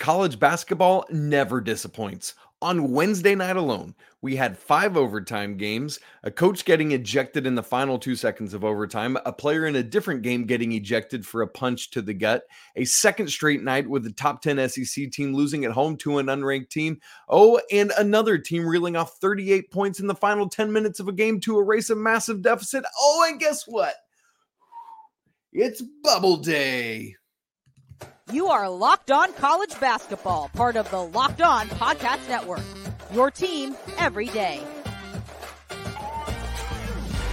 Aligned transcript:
College 0.00 0.38
basketball 0.38 1.04
never 1.10 1.60
disappoints. 1.60 2.32
On 2.62 2.90
Wednesday 2.90 3.34
night 3.34 3.58
alone, 3.58 3.94
we 4.22 4.34
had 4.34 4.56
five 4.56 4.96
overtime 4.96 5.58
games, 5.58 6.00
a 6.22 6.30
coach 6.30 6.64
getting 6.64 6.92
ejected 6.92 7.46
in 7.46 7.54
the 7.54 7.62
final 7.62 7.98
two 7.98 8.16
seconds 8.16 8.54
of 8.54 8.64
overtime, 8.64 9.18
a 9.26 9.32
player 9.32 9.66
in 9.66 9.76
a 9.76 9.82
different 9.82 10.22
game 10.22 10.46
getting 10.46 10.72
ejected 10.72 11.26
for 11.26 11.42
a 11.42 11.46
punch 11.46 11.90
to 11.90 12.00
the 12.00 12.14
gut, 12.14 12.44
a 12.76 12.86
second 12.86 13.28
straight 13.28 13.62
night 13.62 13.86
with 13.86 14.02
the 14.02 14.12
top 14.12 14.40
10 14.40 14.70
SEC 14.70 15.10
team 15.10 15.34
losing 15.34 15.66
at 15.66 15.72
home 15.72 15.98
to 15.98 16.16
an 16.16 16.28
unranked 16.28 16.70
team. 16.70 16.98
Oh, 17.28 17.60
and 17.70 17.92
another 17.98 18.38
team 18.38 18.66
reeling 18.66 18.96
off 18.96 19.18
38 19.20 19.70
points 19.70 20.00
in 20.00 20.06
the 20.06 20.14
final 20.14 20.48
10 20.48 20.72
minutes 20.72 20.98
of 20.98 21.08
a 21.08 21.12
game 21.12 21.40
to 21.40 21.58
erase 21.58 21.90
a 21.90 21.94
massive 21.94 22.40
deficit. 22.40 22.84
Oh, 22.98 23.26
and 23.28 23.38
guess 23.38 23.64
what? 23.66 23.96
It's 25.52 25.82
bubble 26.02 26.38
day. 26.38 27.16
You 28.32 28.46
are 28.46 28.70
Locked 28.70 29.10
On 29.10 29.32
College 29.32 29.78
Basketball, 29.80 30.50
part 30.54 30.76
of 30.76 30.88
the 30.92 31.04
Locked 31.04 31.42
On 31.42 31.66
Podcast 31.70 32.28
Network. 32.28 32.62
Your 33.12 33.28
team 33.28 33.74
every 33.98 34.28
day. 34.28 34.64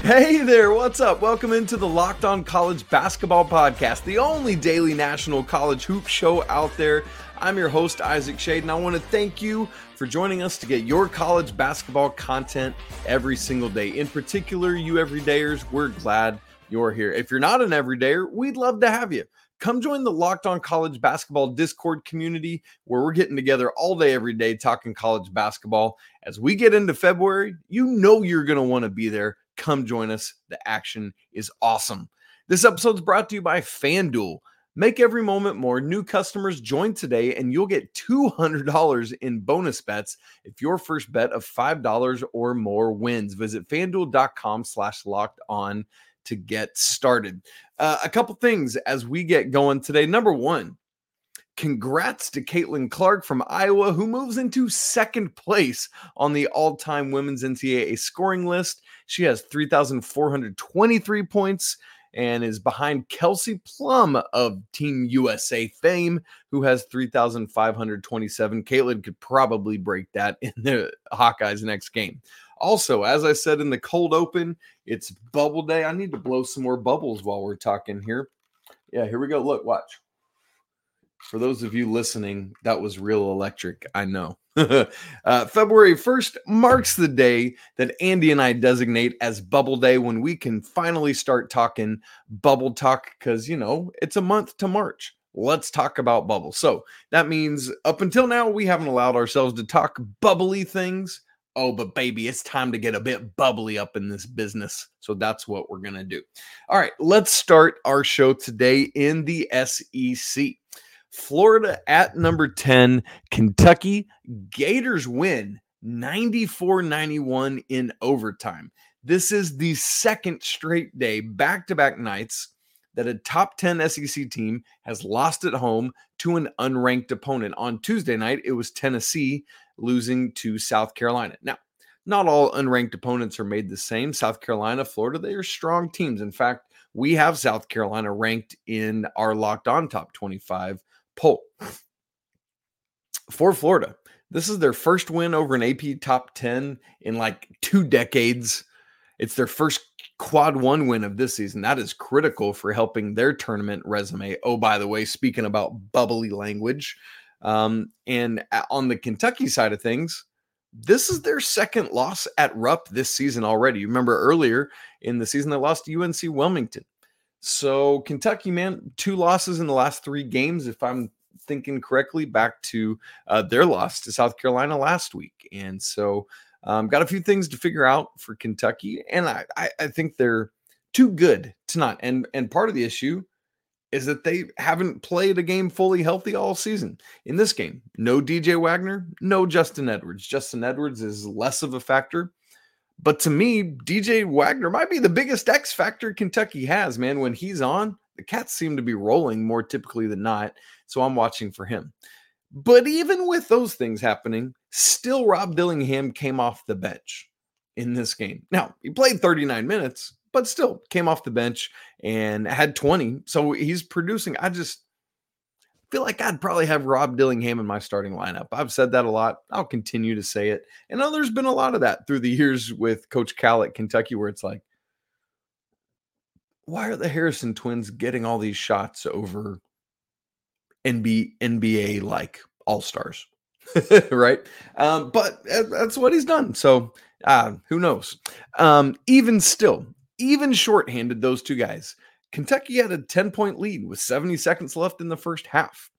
Hey 0.02 0.38
there, 0.38 0.72
what's 0.72 1.00
up? 1.00 1.22
Welcome 1.22 1.54
into 1.54 1.78
the 1.78 1.88
Locked 1.88 2.26
On 2.26 2.44
College 2.44 2.90
Basketball 2.90 3.46
Podcast, 3.46 4.06
the 4.06 4.18
only 4.18 4.56
daily 4.56 4.96
national 4.96 5.44
college 5.44 5.86
hoop 5.86 6.08
show 6.08 6.44
out 6.50 6.76
there. 6.78 7.04
I'm 7.40 7.60
your 7.60 7.70
host, 7.70 8.02
Isaac 8.02 8.38
Schade, 8.38 8.64
and 8.64 8.72
I 8.72 8.76
want 8.76 8.96
to 8.96 9.02
thank 9.02 9.40
you 9.40 9.70
for 9.96 10.08
joining 10.08 10.42
us 10.42 10.58
to 10.58 10.66
get 10.66 10.84
your 10.86 11.08
college 11.08 11.56
basketball 11.56 12.10
content 12.10 12.76
every 13.06 13.36
single 13.36 13.70
day. 13.70 13.90
In 13.90 14.08
particular, 14.08 14.74
you 14.74 14.94
everydayers, 14.94 15.72
we're 15.72 15.90
glad 15.90 16.40
you're 16.70 16.92
here. 16.92 17.12
If 17.12 17.32
you're 17.32 17.40
not 17.40 17.62
an 17.62 17.70
everydayer, 17.70 18.32
we'd 18.32 18.58
love 18.58 18.80
to 18.82 18.90
have 18.90 19.14
you 19.14 19.24
come 19.60 19.82
join 19.82 20.04
the 20.04 20.12
Locked 20.12 20.46
On 20.46 20.60
College 20.60 21.02
Basketball 21.02 21.48
Discord 21.48 22.06
community 22.06 22.64
where 22.86 23.02
we're 23.02 23.12
getting 23.12 23.36
together 23.36 23.72
all 23.72 23.96
day, 23.96 24.14
every 24.14 24.34
day, 24.34 24.56
talking 24.56 24.94
college 24.94 25.34
basketball. 25.34 25.98
As 26.24 26.40
we 26.40 26.56
get 26.56 26.74
into 26.74 26.94
February, 26.94 27.56
you 27.68 27.86
know 27.86 28.24
you're 28.24 28.44
going 28.44 28.58
to 28.58 28.64
want 28.64 28.84
to 28.84 28.90
be 28.90 29.10
there. 29.10 29.38
Come 29.56 29.86
join 29.86 30.12
us. 30.12 30.34
The 30.50 30.60
action 30.68 31.14
is 31.34 31.52
awesome. 31.62 32.10
This 32.48 32.66
episode 32.66 32.96
is 32.96 33.02
brought 33.02 33.30
to 33.30 33.36
you 33.36 33.42
by 33.42 33.62
FanDuel. 33.62 34.40
Make 34.76 35.00
every 35.00 35.24
moment 35.24 35.58
more. 35.58 35.82
New 35.82 36.04
customers 36.04 36.62
join 36.62 36.94
today 36.94 37.34
and 37.34 37.52
you'll 37.52 37.66
get 37.66 37.92
$200 37.96 39.14
in 39.22 39.40
bonus 39.40 39.82
bets 39.82 40.18
if 40.44 40.62
your 40.62 40.78
first 40.78 41.12
bet 41.12 41.32
of 41.32 41.44
$5 41.44 42.24
or 42.32 42.54
more 42.54 42.94
wins. 42.94 43.34
Visit 43.34 43.68
fanduel.com 43.68 44.64
slash 44.64 45.04
locked 45.08 45.40
on 45.50 45.84
to 46.28 46.36
get 46.36 46.78
started. 46.78 47.42
Uh, 47.80 47.98
a 48.04 48.10
couple 48.10 48.36
things 48.36 48.76
as 48.76 49.06
we 49.06 49.24
get 49.24 49.52
going 49.52 49.82
today. 49.82 50.06
Number 50.06 50.34
one, 50.34 50.78
congrats 51.58 52.30
to 52.32 52.42
Caitlin 52.42 52.90
Clark 52.90 53.26
from 53.26 53.44
Iowa, 53.48 53.92
who 53.92 54.08
moves 54.08 54.38
into 54.38 54.70
second 54.70 55.36
place 55.36 55.90
on 56.16 56.34
the 56.34 56.48
all 56.48 56.76
time 56.76 57.12
women's 57.12 57.44
NCAA 57.44 58.00
scoring 58.00 58.46
list. 58.46 58.82
She 59.08 59.24
has 59.24 59.42
3,423 59.42 61.24
points 61.24 61.78
and 62.14 62.44
is 62.44 62.60
behind 62.60 63.10
Kelsey 63.10 63.62
Plum 63.66 64.22
of 64.34 64.62
Team 64.72 65.06
USA 65.10 65.68
fame, 65.68 66.20
who 66.52 66.64
has 66.64 66.86
3,527. 66.86 68.64
Caitlin 68.64 69.04
could 69.04 69.20
probably 69.20 69.78
break 69.78 70.12
that 70.14 70.38
in 70.42 70.54
the 70.58 70.92
Hawkeyes 71.14 71.64
next 71.64 71.90
game. 71.90 72.22
Also, 72.60 73.04
as 73.04 73.24
I 73.24 73.34
said 73.34 73.62
in 73.62 73.70
the 73.70 73.80
cold 73.80 74.14
open, 74.14 74.56
it's 74.86 75.12
bubble 75.32 75.64
day. 75.64 75.86
I 75.86 75.92
need 75.92 76.12
to 76.12 76.18
blow 76.18 76.44
some 76.44 76.64
more 76.64 76.78
bubbles 76.78 77.24
while 77.24 77.42
we're 77.42 77.56
talking 77.56 78.02
here. 78.02 78.30
Yeah, 78.92 79.06
here 79.06 79.20
we 79.20 79.28
go. 79.28 79.40
Look, 79.42 79.66
watch. 79.66 80.02
For 81.20 81.40
those 81.40 81.64
of 81.64 81.74
you 81.74 81.92
listening, 81.92 82.54
that 82.64 82.80
was 82.80 83.00
real 83.00 83.32
electric. 83.32 83.86
I 83.94 84.06
know. 84.06 84.38
uh, 84.56 85.46
February 85.46 85.96
1st 85.96 86.38
marks 86.48 86.96
the 86.96 87.08
day 87.08 87.56
that 87.78 87.96
Andy 88.02 88.32
and 88.32 88.42
I 88.42 88.54
designate 88.54 89.16
as 89.22 89.42
Bubble 89.42 89.78
Day 89.78 89.98
when 89.98 90.22
we 90.22 90.36
can 90.36 90.62
finally 90.62 91.14
start 91.14 91.50
talking 91.50 92.00
bubble 92.30 92.72
talk 92.72 93.12
because, 93.20 93.48
you 93.48 93.58
know, 93.58 93.92
it's 94.02 94.16
a 94.16 94.22
month 94.22 94.58
to 94.58 94.68
March. 94.68 95.16
Let's 95.36 95.70
talk 95.70 96.00
about 96.00 96.28
bubbles. 96.28 96.58
So 96.58 96.86
that 97.12 97.28
means 97.28 97.72
up 97.86 98.02
until 98.02 98.26
now, 98.26 98.50
we 98.50 98.66
haven't 98.66 98.88
allowed 98.88 99.16
ourselves 99.16 99.54
to 99.56 99.64
talk 99.64 100.00
bubbly 100.22 100.64
things 100.64 101.22
oh, 101.58 101.74
but 101.74 101.96
baby, 101.96 102.28
it's 102.28 102.44
time 102.44 102.72
to 102.72 102.78
get 102.78 102.96
a 102.96 103.00
bit 103.00 103.36
bubbly 103.36 103.78
up 103.78 103.98
in 103.98 104.08
this 104.08 104.26
business. 104.26 104.88
So 105.02 105.16
that's 105.16 105.48
what 105.48 105.70
we're 105.70 105.80
going 105.80 105.96
to 105.96 106.04
do. 106.04 106.22
All 106.70 106.80
right, 106.80 106.94
let's 107.00 107.34
start 107.34 107.80
our 107.84 108.04
show 108.04 108.34
today 108.34 108.84
in 108.96 109.26
the 109.26 109.50
SEC. 109.66 110.54
Florida 111.12 111.80
at 111.90 112.16
number 112.16 112.48
10, 112.48 113.04
Kentucky 113.32 114.08
Gators 114.52 115.08
win 115.08 115.60
94 115.82 116.84
91 116.84 117.64
in 117.70 117.92
overtime. 118.02 118.72
This 119.04 119.32
is 119.32 119.58
the 119.58 119.74
second 119.76 120.44
straight 120.44 120.98
day, 120.98 121.22
back 121.22 121.68
to 121.68 121.76
back 121.76 121.98
nights, 121.98 122.50
that 122.98 123.08
a 123.08 123.14
top 123.14 123.58
10 123.58 123.88
SEC 123.90 124.30
team 124.30 124.64
has 124.82 125.04
lost 125.04 125.46
at 125.46 125.54
home 125.54 125.94
to 126.18 126.36
an 126.36 126.50
unranked 126.60 127.12
opponent. 127.12 127.54
On 127.56 127.80
Tuesday 127.80 128.18
night, 128.18 128.42
it 128.44 128.54
was 128.54 128.72
Tennessee 128.72 129.46
losing 129.78 130.32
to 130.34 130.58
South 130.58 130.96
Carolina. 130.96 131.38
Now, 131.44 131.58
not 132.08 132.28
all 132.28 132.52
unranked 132.54 132.96
opponents 132.96 133.40
are 133.40 133.46
made 133.46 133.70
the 133.70 133.78
same. 133.78 134.14
South 134.14 134.42
Carolina, 134.42 134.84
Florida, 134.84 135.20
they 135.20 135.36
are 135.36 135.44
strong 135.44 135.92
teams. 135.92 136.22
In 136.22 136.32
fact, 136.32 136.74
we 136.96 137.14
have 137.14 137.38
South 137.38 137.70
Carolina 137.70 138.12
ranked 138.12 138.56
in 138.66 139.06
our 139.16 139.36
locked 139.36 139.68
on 139.68 139.88
top 139.88 140.12
25 140.14 140.82
poll. 141.16 141.44
For 143.30 143.54
Florida, 143.54 143.96
this 144.32 144.50
is 144.50 144.58
their 144.58 144.74
first 144.74 145.12
win 145.12 145.36
over 145.36 145.54
an 145.54 145.62
AP 145.62 146.02
top 146.02 146.34
10 146.34 146.80
in 147.02 147.18
like 147.18 147.48
two 147.62 147.84
decades. 147.84 148.64
It's 149.20 149.36
their 149.36 149.48
first 149.48 149.86
quad 150.20 150.56
one 150.56 150.88
win 150.88 151.04
of 151.04 151.18
this 151.18 151.36
season. 151.36 151.62
That 151.62 151.80
is 151.80 151.94
critical 151.94 152.54
for 152.54 152.74
helping 152.74 153.14
their 153.14 153.34
tournament 153.34 153.84
resume. 153.86 154.36
Oh, 154.44 154.58
by 154.58 154.78
the 154.78 154.88
way, 154.88 155.06
speaking 155.06 155.46
about 155.46 155.92
bubbly 155.92 156.30
language, 156.30 156.98
um, 157.42 157.92
and 158.08 158.44
on 158.72 158.88
the 158.88 158.98
Kentucky 158.98 159.48
side 159.48 159.74
of 159.74 159.82
things, 159.82 160.26
this 160.74 161.10
is 161.10 161.22
their 161.22 161.40
second 161.40 161.92
loss 161.92 162.28
at 162.38 162.56
Rupp 162.56 162.90
this 162.90 163.10
season 163.10 163.44
already. 163.44 163.80
You 163.80 163.88
remember 163.88 164.20
earlier 164.20 164.70
in 165.02 165.18
the 165.18 165.26
season 165.26 165.50
they 165.50 165.58
lost 165.58 165.86
to 165.86 166.04
UNC 166.04 166.18
Wilmington. 166.24 166.86
So 167.40 168.02
Kentucky, 168.02 168.52
man, 168.52 168.92
two 168.98 169.16
losses 169.16 169.60
in 169.60 169.68
the 169.68 169.74
last 169.74 170.04
three 170.04 170.24
games, 170.24 170.68
if 170.68 170.82
I'm 170.84 171.12
thinking 171.42 171.80
correctly, 171.80 172.26
back 172.26 172.62
to 172.64 173.00
uh, 173.28 173.44
their 173.44 173.66
loss 173.66 174.02
to 174.02 174.12
South 174.12 174.38
Carolina 174.38 174.78
last 174.78 175.16
week. 175.16 175.48
And 175.52 175.82
so 175.82 176.28
um, 176.68 176.88
got 176.88 177.02
a 177.02 177.08
few 177.08 177.22
things 177.22 177.48
to 177.48 177.58
figure 177.58 177.86
out 177.86 178.10
for 178.20 178.36
Kentucky, 178.36 179.04
and 179.10 179.28
I, 179.28 179.46
I, 179.56 179.70
I 179.80 179.88
think 179.88 180.18
they're 180.18 180.52
too 180.94 181.10
good 181.12 181.54
to 181.70 181.80
not. 181.80 181.98
And 182.02 182.28
and 182.34 182.52
part 182.52 182.70
of 182.70 182.76
the 182.76 182.84
issue 182.84 183.24
is 183.94 184.06
that 184.06 184.26
they 184.26 184.44
haven't 184.58 185.02
played 185.02 185.38
a 185.38 185.44
game 185.44 185.70
fully 185.70 186.04
healthy 186.04 186.36
all 186.36 186.56
season. 186.56 186.98
In 187.26 187.38
this 187.38 187.54
game, 187.54 187.82
no 187.98 188.22
DJ 188.22 188.60
Wagner, 188.60 189.08
no 189.22 189.46
Justin 189.46 189.88
Edwards. 189.88 190.28
Justin 190.28 190.64
Edwards 190.64 191.02
is 191.02 191.26
less 191.26 191.64
of 191.64 191.74
a 191.74 191.80
factor. 191.80 192.34
But 193.02 193.22
to 193.22 193.30
me, 193.30 193.64
DJ 193.64 194.26
Wagner 194.26 194.70
might 194.70 194.90
be 194.90 195.00
the 195.00 195.08
biggest 195.08 195.48
X 195.48 195.72
factor 195.72 196.14
Kentucky 196.14 196.66
has, 196.66 197.00
man. 197.00 197.22
When 197.22 197.34
he's 197.34 197.62
on, 197.62 197.98
the 198.18 198.24
Cats 198.24 198.54
seem 198.54 198.76
to 198.76 198.84
be 198.84 198.94
rolling 198.94 199.46
more 199.46 199.64
typically 199.64 200.08
than 200.08 200.22
not. 200.22 200.54
So 200.88 201.02
I'm 201.02 201.16
watching 201.16 201.52
for 201.52 201.64
him. 201.64 201.94
But 202.52 202.88
even 202.88 203.28
with 203.28 203.48
those 203.48 203.76
things 203.76 204.02
happening, 204.02 204.54
still 204.78 205.26
Rob 205.26 205.56
Dillingham 205.56 206.12
came 206.12 206.40
off 206.40 206.66
the 206.68 206.76
bench 206.76 207.30
in 207.76 207.94
this 207.94 208.14
game. 208.14 208.44
Now, 208.52 208.76
he 208.84 208.92
played 208.92 209.22
39 209.22 209.66
minutes, 209.66 210.14
but 210.32 210.48
still 210.48 210.84
came 210.90 211.08
off 211.08 211.24
the 211.24 211.32
bench 211.32 211.72
and 212.04 212.48
had 212.48 212.76
20. 212.76 213.22
So 213.26 213.54
he's 213.54 213.82
producing. 213.82 214.38
I 214.38 214.50
just 214.50 214.84
feel 215.92 216.04
like 216.04 216.22
I'd 216.22 216.42
probably 216.42 216.68
have 216.68 216.86
Rob 216.86 217.18
Dillingham 217.18 217.60
in 217.60 217.66
my 217.66 217.80
starting 217.80 218.14
lineup. 218.14 218.48
I've 218.52 218.72
said 218.72 218.92
that 218.92 219.06
a 219.06 219.10
lot. 219.10 219.38
I'll 219.52 219.66
continue 219.66 220.14
to 220.14 220.24
say 220.24 220.50
it. 220.50 220.64
And 220.90 221.00
know 221.00 221.12
there's 221.12 221.32
been 221.32 221.46
a 221.46 221.52
lot 221.52 221.74
of 221.74 221.82
that 221.82 222.06
through 222.06 222.20
the 222.20 222.30
years 222.30 222.72
with 222.72 223.10
Coach 223.10 223.36
Cal 223.36 223.64
at 223.64 223.74
Kentucky, 223.74 224.14
where 224.14 224.30
it's 224.30 224.44
like, 224.44 224.62
why 226.66 226.88
are 226.90 226.98
the 226.98 227.08
Harrison 227.08 227.56
twins 227.56 227.90
getting 227.90 228.26
all 228.26 228.38
these 228.38 228.58
shots 228.58 229.08
over 229.08 229.60
NBA 230.86 232.02
like 232.04 232.42
all 232.68 232.82
stars? 232.82 233.26
right? 234.12 234.40
Um, 234.76 235.12
but 235.12 235.44
that's 235.44 235.98
what 235.98 236.14
he's 236.14 236.26
done. 236.26 236.54
So 236.54 236.94
uh, 237.24 237.54
who 237.70 237.80
knows? 237.80 238.18
Um, 238.58 238.96
even 239.08 239.40
still, 239.40 239.86
even 240.18 240.54
shorthanded, 240.54 241.22
those 241.22 241.42
two 241.42 241.56
guys, 241.56 241.96
Kentucky 242.32 242.78
had 242.78 242.92
a 242.92 243.02
10 243.02 243.32
point 243.32 243.60
lead 243.60 243.88
with 243.88 244.00
70 244.00 244.38
seconds 244.38 244.76
left 244.76 245.02
in 245.02 245.10
the 245.10 245.18
first 245.18 245.48
half. 245.48 245.90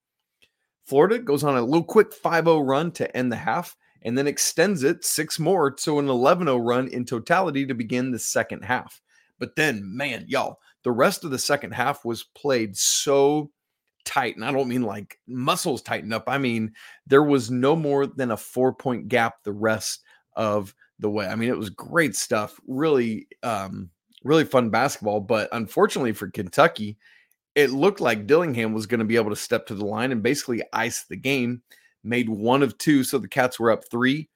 Florida 0.86 1.18
goes 1.18 1.44
on 1.44 1.56
a 1.56 1.62
little 1.62 1.84
quick 1.84 2.12
5 2.12 2.44
0 2.44 2.60
run 2.60 2.90
to 2.92 3.16
end 3.16 3.30
the 3.30 3.36
half 3.36 3.76
and 4.02 4.16
then 4.16 4.26
extends 4.26 4.84
it 4.84 5.04
six 5.04 5.38
more 5.38 5.70
to 5.70 5.98
an 5.98 6.08
11 6.08 6.46
0 6.46 6.58
run 6.58 6.88
in 6.88 7.04
totality 7.04 7.66
to 7.66 7.74
begin 7.74 8.10
the 8.10 8.18
second 8.18 8.62
half. 8.62 9.00
But 9.38 9.56
then, 9.56 9.82
man, 9.84 10.24
y'all, 10.28 10.58
the 10.84 10.92
rest 10.92 11.24
of 11.24 11.30
the 11.30 11.38
second 11.38 11.72
half 11.72 12.04
was 12.04 12.24
played 12.34 12.76
so 12.76 13.50
tight. 14.08 14.36
And 14.36 14.44
I 14.44 14.50
don't 14.50 14.68
mean 14.68 14.82
like 14.82 15.18
muscles 15.26 15.82
tighten 15.82 16.14
up. 16.14 16.24
I 16.26 16.38
mean, 16.38 16.72
there 17.06 17.22
was 17.22 17.50
no 17.50 17.76
more 17.76 18.06
than 18.06 18.30
a 18.30 18.36
four 18.36 18.72
point 18.72 19.08
gap 19.08 19.42
the 19.44 19.52
rest 19.52 20.02
of 20.34 20.74
the 20.98 21.10
way. 21.10 21.26
I 21.26 21.34
mean, 21.36 21.50
it 21.50 21.58
was 21.58 21.68
great 21.68 22.16
stuff. 22.16 22.58
Really, 22.66 23.28
um, 23.42 23.90
really 24.24 24.46
fun 24.46 24.70
basketball. 24.70 25.20
But 25.20 25.50
unfortunately 25.52 26.12
for 26.12 26.30
Kentucky, 26.30 26.96
it 27.54 27.70
looked 27.70 28.00
like 28.00 28.26
Dillingham 28.26 28.72
was 28.72 28.86
going 28.86 29.00
to 29.00 29.04
be 29.04 29.16
able 29.16 29.30
to 29.30 29.36
step 29.36 29.66
to 29.66 29.74
the 29.74 29.84
line 29.84 30.10
and 30.10 30.22
basically 30.22 30.62
ice 30.72 31.04
the 31.04 31.16
game. 31.16 31.60
Made 32.02 32.30
one 32.30 32.62
of 32.62 32.78
two, 32.78 33.04
so 33.04 33.18
the 33.18 33.28
Cats 33.28 33.60
were 33.60 33.70
up 33.70 33.82
three. 33.90 34.30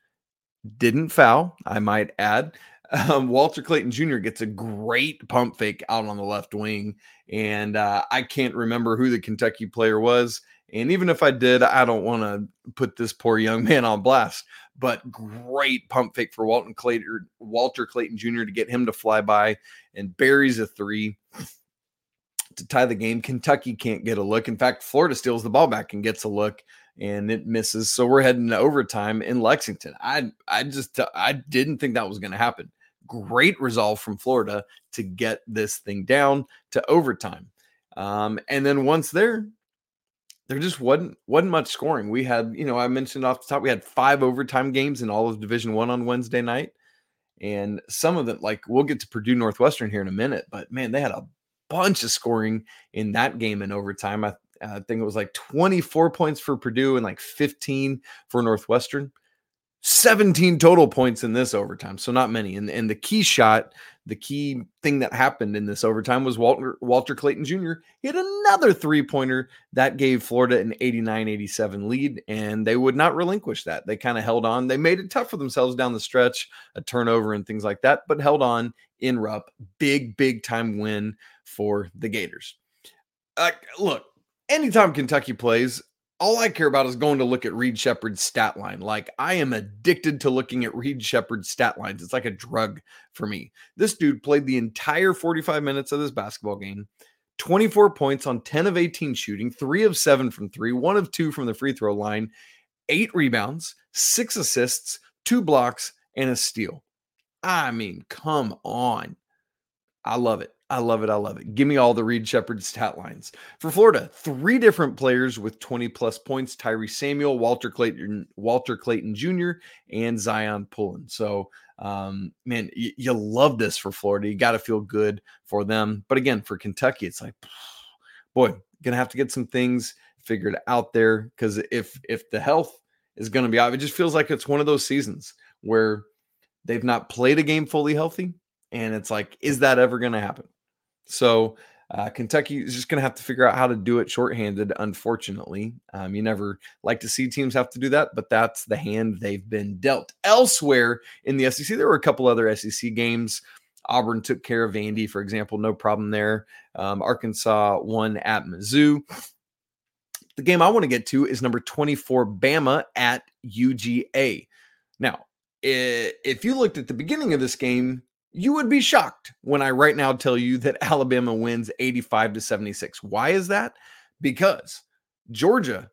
Didn't 0.77 1.09
foul, 1.09 1.57
I 1.65 1.79
might 1.79 2.11
add. 2.19 2.59
Um, 2.93 3.29
Walter 3.29 3.62
Clayton 3.62 3.91
Jr. 3.91 4.19
gets 4.19 4.43
a 4.43 4.47
great 4.47 5.27
pump 5.29 5.56
fake 5.56 5.83
out 5.89 6.05
on 6.05 6.17
the 6.17 6.23
left 6.23 6.55
wing, 6.55 6.97
and 7.31 7.77
uh, 7.77 8.05
I 8.11 8.23
can't 8.23 8.55
remember 8.55 8.97
who 8.97 9.09
the 9.09 9.19
Kentucky 9.19 9.67
player 9.67 9.99
was. 9.99 10.43
And 10.73 10.91
even 10.91 11.09
if 11.09 11.23
I 11.23 11.31
did, 11.31 11.62
I 11.62 11.85
don't 11.85 12.05
want 12.05 12.23
to 12.23 12.73
put 12.73 12.97
this 12.97 13.12
poor 13.12 13.39
young 13.39 13.65
man 13.69 13.85
on 13.85 14.03
blast. 14.03 14.44
But 14.79 15.11
great 15.11 15.89
pump 15.91 16.15
fake 16.15 16.33
for 16.35 16.47
Walton 16.47 16.75
Clayton, 16.75 17.27
Walter 17.39 17.87
Clayton 17.87 18.17
Jr. 18.17 18.44
to 18.44 18.53
get 18.53 18.71
him 18.71 18.87
to 18.87 18.93
fly 18.93 19.21
by 19.21 19.56
and 19.95 20.17
buries 20.17 20.59
a 20.59 20.67
three 20.67 21.19
to 22.56 22.67
tie 22.67 22.87
the 22.87 22.95
game. 22.95 23.23
Kentucky 23.23 23.75
can't 23.75 24.05
get 24.05 24.19
a 24.19 24.23
look. 24.23 24.49
In 24.49 24.56
fact, 24.56 24.83
Florida 24.83 25.15
steals 25.15 25.43
the 25.43 25.50
ball 25.50 25.67
back 25.67 25.93
and 25.93 26.03
gets 26.03 26.25
a 26.25 26.29
look 26.29 26.62
and 26.99 27.31
it 27.31 27.47
misses. 27.47 27.93
So 27.93 28.06
we're 28.06 28.23
heading 28.23 28.49
to 28.49 28.59
overtime 28.59 29.23
in 29.23 29.41
Lexington. 29.41 29.95
I 30.00 30.33
I 30.49 30.65
just 30.65 30.99
I 31.15 31.33
didn't 31.33 31.79
think 31.79 31.95
that 31.95 32.09
was 32.09 32.19
going 32.19 32.33
to 32.33 32.38
happen. 32.38 32.71
Great 33.12 33.61
resolve 33.61 34.00
from 34.00 34.17
Florida 34.17 34.64
to 34.93 35.03
get 35.03 35.41
this 35.47 35.79
thing 35.79 36.05
down 36.05 36.47
to 36.70 36.91
overtime. 36.91 37.50
Um, 37.97 38.38
and 38.49 38.64
then 38.64 38.87
once 38.87 39.11
there, 39.11 39.47
there 40.49 40.59
just 40.59 40.81
wasn't 40.81 41.17
wasn't 41.26 41.50
much 41.50 41.69
scoring. 41.69 42.11
We 42.11 42.25
had, 42.25 42.55
you 42.56 42.64
know, 42.64 42.79
I 42.79 42.88
mentioned 42.88 43.25
off 43.25 43.41
the 43.41 43.55
top, 43.55 43.62
we 43.62 43.69
had 43.69 43.85
five 43.85 44.23
overtime 44.23 44.73
games 44.73 45.03
in 45.03 45.11
all 45.11 45.29
of 45.29 45.41
Division 45.41 45.75
One 45.75 45.91
on 45.91 46.06
Wednesday 46.06 46.43
night, 46.43 46.73
and 47.41 47.81
some 47.88 48.17
of 48.17 48.26
them, 48.26 48.38
like 48.41 48.62
we'll 48.69 48.85
get 48.85 49.00
to 49.00 49.09
Purdue 49.09 49.35
Northwestern 49.35 49.91
here 49.91 50.03
in 50.03 50.09
a 50.09 50.12
minute, 50.12 50.47
but 50.50 50.70
man, 50.73 50.93
they 50.93 51.00
had 51.00 51.11
a 51.11 51.26
bunch 51.69 52.03
of 52.03 52.11
scoring 52.11 52.64
in 52.93 53.12
that 53.12 53.38
game 53.38 53.62
in 53.62 53.73
overtime. 53.73 54.25
I, 54.25 54.35
I 54.62 54.81
think 54.81 55.00
it 55.00 55.05
was 55.05 55.17
like 55.17 55.32
24 55.32 56.11
points 56.11 56.41
for 56.41 56.56
Purdue 56.56 56.97
and 56.97 57.05
like 57.05 57.20
15 57.20 58.00
for 58.29 58.43
Northwestern. 58.43 59.11
17 59.82 60.61
total 60.61 60.87
points 60.87 61.25
in 61.25 61.32
this 61.32 61.55
overtime, 61.55 61.99
so 61.99 62.12
not 62.12 62.31
many. 62.31 62.56
And, 62.56 62.70
and 62.70 62.88
the 62.88 62.94
key 62.94 63.23
shot, 63.23 63.75
the 64.06 64.14
key 64.14 64.62
thing 64.81 65.00
that 65.00 65.12
happened 65.12 65.56
in 65.56 65.67
this 65.67 65.82
overtime 65.82 66.23
was 66.23 66.38
Walter 66.38 66.79
Walter 66.81 67.17
Clayton 67.17 67.44
Jr. 67.44 67.75
hit 68.00 68.14
another 68.14 68.73
three 68.73 69.02
pointer 69.02 69.49
that 69.73 69.96
gave 69.96 70.23
Florida 70.23 70.61
an 70.61 70.73
89 70.81 71.26
87 71.29 71.88
lead, 71.88 72.23
and 72.29 72.64
they 72.64 72.76
would 72.76 72.94
not 72.94 73.17
relinquish 73.17 73.64
that. 73.64 73.84
They 73.84 73.96
kind 73.96 74.17
of 74.17 74.25
held 74.25 74.46
on. 74.46 74.69
They 74.69 74.76
made 74.76 75.00
it 75.00 75.11
tough 75.11 75.31
for 75.31 75.37
themselves 75.37 75.75
down 75.75 75.93
the 75.93 76.00
stretch, 76.00 76.49
a 76.76 76.81
turnover 76.81 77.35
and 77.35 77.44
things 77.44 77.64
like 77.64 77.82
that, 77.82 78.02
but 78.06 78.20
held 78.20 78.43
on 78.43 78.73
in 79.00 79.19
Rupp. 79.19 79.50
Big, 79.78 80.17
big 80.17 80.44
time 80.44 80.78
win 80.78 81.17
for 81.44 81.90
the 81.96 82.08
Gators. 82.08 82.56
Uh, 83.37 83.50
look, 83.81 84.05
anytime 84.49 84.93
Kentucky 84.93 85.32
plays, 85.32 85.82
all 86.23 86.39
I 86.39 86.51
care 86.51 86.69
about 86.69 86.87
is 86.87 86.95
going 86.95 87.19
to 87.19 87.25
look 87.25 87.45
at 87.45 87.53
Reed 87.53 87.77
Sheppard's 87.77 88.23
stat 88.23 88.57
line. 88.57 88.79
Like 88.79 89.11
I 89.19 89.35
am 89.35 89.53
addicted 89.53 90.21
to 90.21 90.31
looking 90.31 90.65
at 90.65 90.73
Reed 90.73 91.03
Sheppard's 91.03 91.51
stat 91.51 91.79
lines. 91.79 92.01
It's 92.01 92.13
like 92.13 92.27
a 92.27 92.31
drug 92.31 92.81
for 93.13 93.27
me. 93.27 93.51
This 93.77 93.97
dude 93.97 94.23
played 94.23 94.47
the 94.47 94.57
entire 94.57 95.15
45 95.15 95.65
minutes 95.65 95.91
of 95.91 95.99
this 95.99 96.13
basketball 96.13 96.55
game. 96.55 96.87
24 97.39 97.95
points 97.95 98.29
on 98.29 98.41
10 98.41 98.69
of 98.69 98.77
18 98.77 99.15
shooting, 99.15 99.51
3 99.51 99.83
of 99.83 99.97
7 99.97 100.31
from 100.31 100.49
3, 100.49 100.71
1 100.71 100.97
of 100.97 101.11
2 101.11 101.33
from 101.33 101.47
the 101.47 101.55
free 101.55 101.73
throw 101.73 101.93
line, 101.93 102.31
8 102.89 103.13
rebounds, 103.15 103.75
6 103.93 104.37
assists, 104.37 105.01
2 105.25 105.43
blocks 105.43 105.93
and 106.17 106.31
a 106.31 106.37
steal. 106.37 106.85
I 107.43 107.73
mean, 107.73 108.05
come 108.09 108.55
on. 108.63 109.17
I 110.05 110.19
love 110.19 110.41
it. 110.41 110.55
I 110.73 110.79
love 110.79 111.03
it. 111.03 111.11
I 111.11 111.17
love 111.17 111.37
it. 111.37 111.55
Give 111.55 111.69
me 111.69 111.77
all 111.77 111.93
the 111.93 112.03
Reed 112.03 112.27
Sheppard 112.27 112.65
stat 112.65 112.97
lines. 112.97 113.31
For 113.59 113.71
Florida, 113.71 114.09
three 114.11 114.59
different 114.59 114.97
players 114.97 115.39
with 115.39 115.59
20 115.59 115.87
plus 115.89 116.19
points 116.19 116.57
Tyrese 116.57 116.93
Samuel, 116.93 117.39
Walter 117.39 117.71
Clayton, 117.71 118.27
Walter 118.37 118.79
Clayton 118.79 119.15
Jr., 119.15 119.51
and 119.91 120.17
Zyon 120.17 120.71
Pullin. 120.71 121.07
So, 121.11 121.51
um, 121.79 122.33
man, 122.47 122.71
y- 122.75 122.95
you 122.97 123.13
love 123.13 123.59
this 123.59 123.77
for 123.77 123.93
Florida. 123.93 124.29
You 124.29 124.35
got 124.35 124.53
to 124.53 124.59
feel 124.59 124.81
good 124.81 125.21
for 125.45 125.63
them. 125.63 126.07
But 126.09 126.17
again, 126.17 126.41
for 126.41 126.57
Kentucky, 126.57 127.05
it's 127.05 127.21
like, 127.21 127.35
boy, 128.35 128.55
gonna 128.83 128.97
have 128.97 129.11
to 129.11 129.19
get 129.19 129.31
some 129.31 129.47
things 129.47 129.95
figured 130.23 130.57
out 130.69 130.95
there 130.95 131.31
because 131.37 131.59
if 131.71 132.01
if 132.09 132.31
the 132.31 132.41
health 132.41 132.75
is 133.17 133.29
going 133.29 133.45
to 133.45 133.53
be 133.53 133.59
out, 133.59 133.75
it 133.75 133.77
just 133.77 133.95
feels 133.95 134.15
like 134.15 134.31
it's 134.31 134.49
one 134.49 134.61
of 134.61 134.65
those 134.65 134.87
seasons 134.87 135.35
where 135.61 136.05
they've 136.65 136.83
not 136.83 137.11
played 137.11 137.39
a 137.39 137.43
game 137.43 137.67
fully 137.67 137.93
healthy, 137.93 138.33
and 138.71 138.95
it's 138.95 139.11
like, 139.11 139.37
is 139.43 139.59
that 139.59 139.79
ever 139.79 139.99
going 139.99 140.13
to 140.13 140.21
happen? 140.21 140.49
So 141.04 141.56
uh, 141.93 142.08
Kentucky 142.08 142.62
is 142.62 142.75
just 142.75 142.88
going 142.88 142.96
to 142.96 143.02
have 143.02 143.14
to 143.14 143.22
figure 143.22 143.46
out 143.46 143.56
how 143.56 143.66
to 143.66 143.76
do 143.76 143.99
it 143.99 144.10
shorthanded. 144.10 144.72
Unfortunately, 144.78 145.75
um, 145.93 146.14
you 146.14 146.22
never 146.22 146.58
like 146.82 147.00
to 147.00 147.08
see 147.08 147.28
teams 147.28 147.52
have 147.52 147.69
to 147.70 147.78
do 147.78 147.90
that, 147.90 148.10
but 148.14 148.31
that's 148.31 148.64
the 148.64 148.76
hand 148.76 149.19
they've 149.20 149.49
been 149.49 149.76
dealt. 149.78 150.12
Elsewhere 150.25 151.00
in 151.25 151.37
the 151.37 151.50
SEC, 151.50 151.76
there 151.76 151.88
were 151.88 151.94
a 151.94 152.00
couple 152.00 152.26
other 152.26 152.54
SEC 152.56 152.94
games. 152.94 153.43
Auburn 153.87 154.22
took 154.22 154.43
care 154.43 154.64
of 154.64 154.75
Vandy, 154.75 155.10
for 155.10 155.20
example, 155.20 155.58
no 155.58 155.75
problem 155.75 156.10
there. 156.10 156.46
Um, 156.76 157.02
Arkansas 157.02 157.81
won 157.82 158.16
at 158.19 158.44
Mizzou. 158.44 159.00
The 160.37 160.43
game 160.43 160.62
I 160.62 160.70
want 160.70 160.84
to 160.84 160.88
get 160.88 161.04
to 161.06 161.26
is 161.26 161.43
number 161.43 161.60
24, 161.60 162.26
Bama 162.26 162.84
at 162.96 163.22
UGA. 163.44 164.46
Now, 164.99 165.26
if 165.62 166.44
you 166.44 166.54
looked 166.54 166.78
at 166.78 166.88
the 166.88 166.94
beginning 166.94 167.34
of 167.34 167.40
this 167.40 167.56
game, 167.56 168.02
you 168.32 168.55
would 168.55 168.69
be 168.69 168.81
shocked 168.81 169.32
when 169.43 169.62
I 169.62 169.70
right 169.70 169.96
now 169.96 170.12
tell 170.12 170.37
you 170.37 170.58
that 170.58 170.79
Alabama 170.82 171.34
wins 171.34 171.70
85 171.79 172.34
to 172.34 172.40
76. 172.40 173.02
Why 173.02 173.31
is 173.31 173.49
that? 173.49 173.75
Because 174.20 174.82
Georgia 175.31 175.90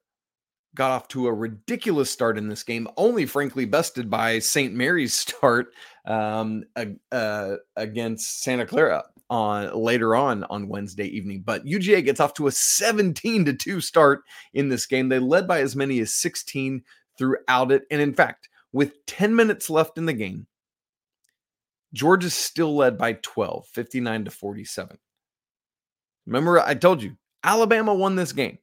got 0.76 0.92
off 0.92 1.08
to 1.10 1.28
a 1.28 1.34
ridiculous 1.34 2.12
start 2.12 2.38
in 2.38 2.48
this 2.48 2.64
game, 2.64 2.88
only 2.96 3.26
frankly 3.26 3.66
bested 3.66 4.10
by 4.10 4.40
St. 4.40 4.74
Mary's 4.74 5.14
start 5.20 5.74
um, 6.06 6.64
uh, 7.12 7.56
against 7.76 8.42
Santa 8.42 8.66
Clara 8.66 9.04
on 9.30 9.74
later 9.76 10.16
on 10.16 10.44
on 10.46 10.68
Wednesday 10.68 11.06
evening. 11.06 11.44
But 11.46 11.66
UGA 11.66 12.04
gets 12.04 12.20
off 12.20 12.34
to 12.36 12.48
a 12.48 12.52
17 12.52 13.46
to 13.46 13.54
2 13.54 13.82
start 13.82 14.24
in 14.54 14.70
this 14.70 14.86
game. 14.86 15.10
They 15.10 15.20
led 15.20 15.48
by 15.48 15.62
as 15.62 15.76
many 15.76 16.00
as 16.00 16.16
16 16.16 16.84
throughout 17.18 17.72
it. 17.72 17.84
And 17.92 18.02
in 18.02 18.14
fact, 18.14 18.50
with 18.72 19.06
10 19.06 19.36
minutes 19.36 19.70
left 19.70 19.98
in 19.98 20.06
the 20.06 20.14
game, 20.14 20.48
Georgia's 21.94 22.34
still 22.34 22.76
led 22.76 22.98
by 22.98 23.14
12, 23.14 23.68
59 23.68 24.26
to 24.26 24.32
47. 24.32 24.98
Remember, 26.26 26.60
I 26.60 26.76
told 26.76 27.02
you 27.02 27.18
Alabama 27.44 27.94
won 27.94 28.16
this 28.16 28.32
game 28.32 28.60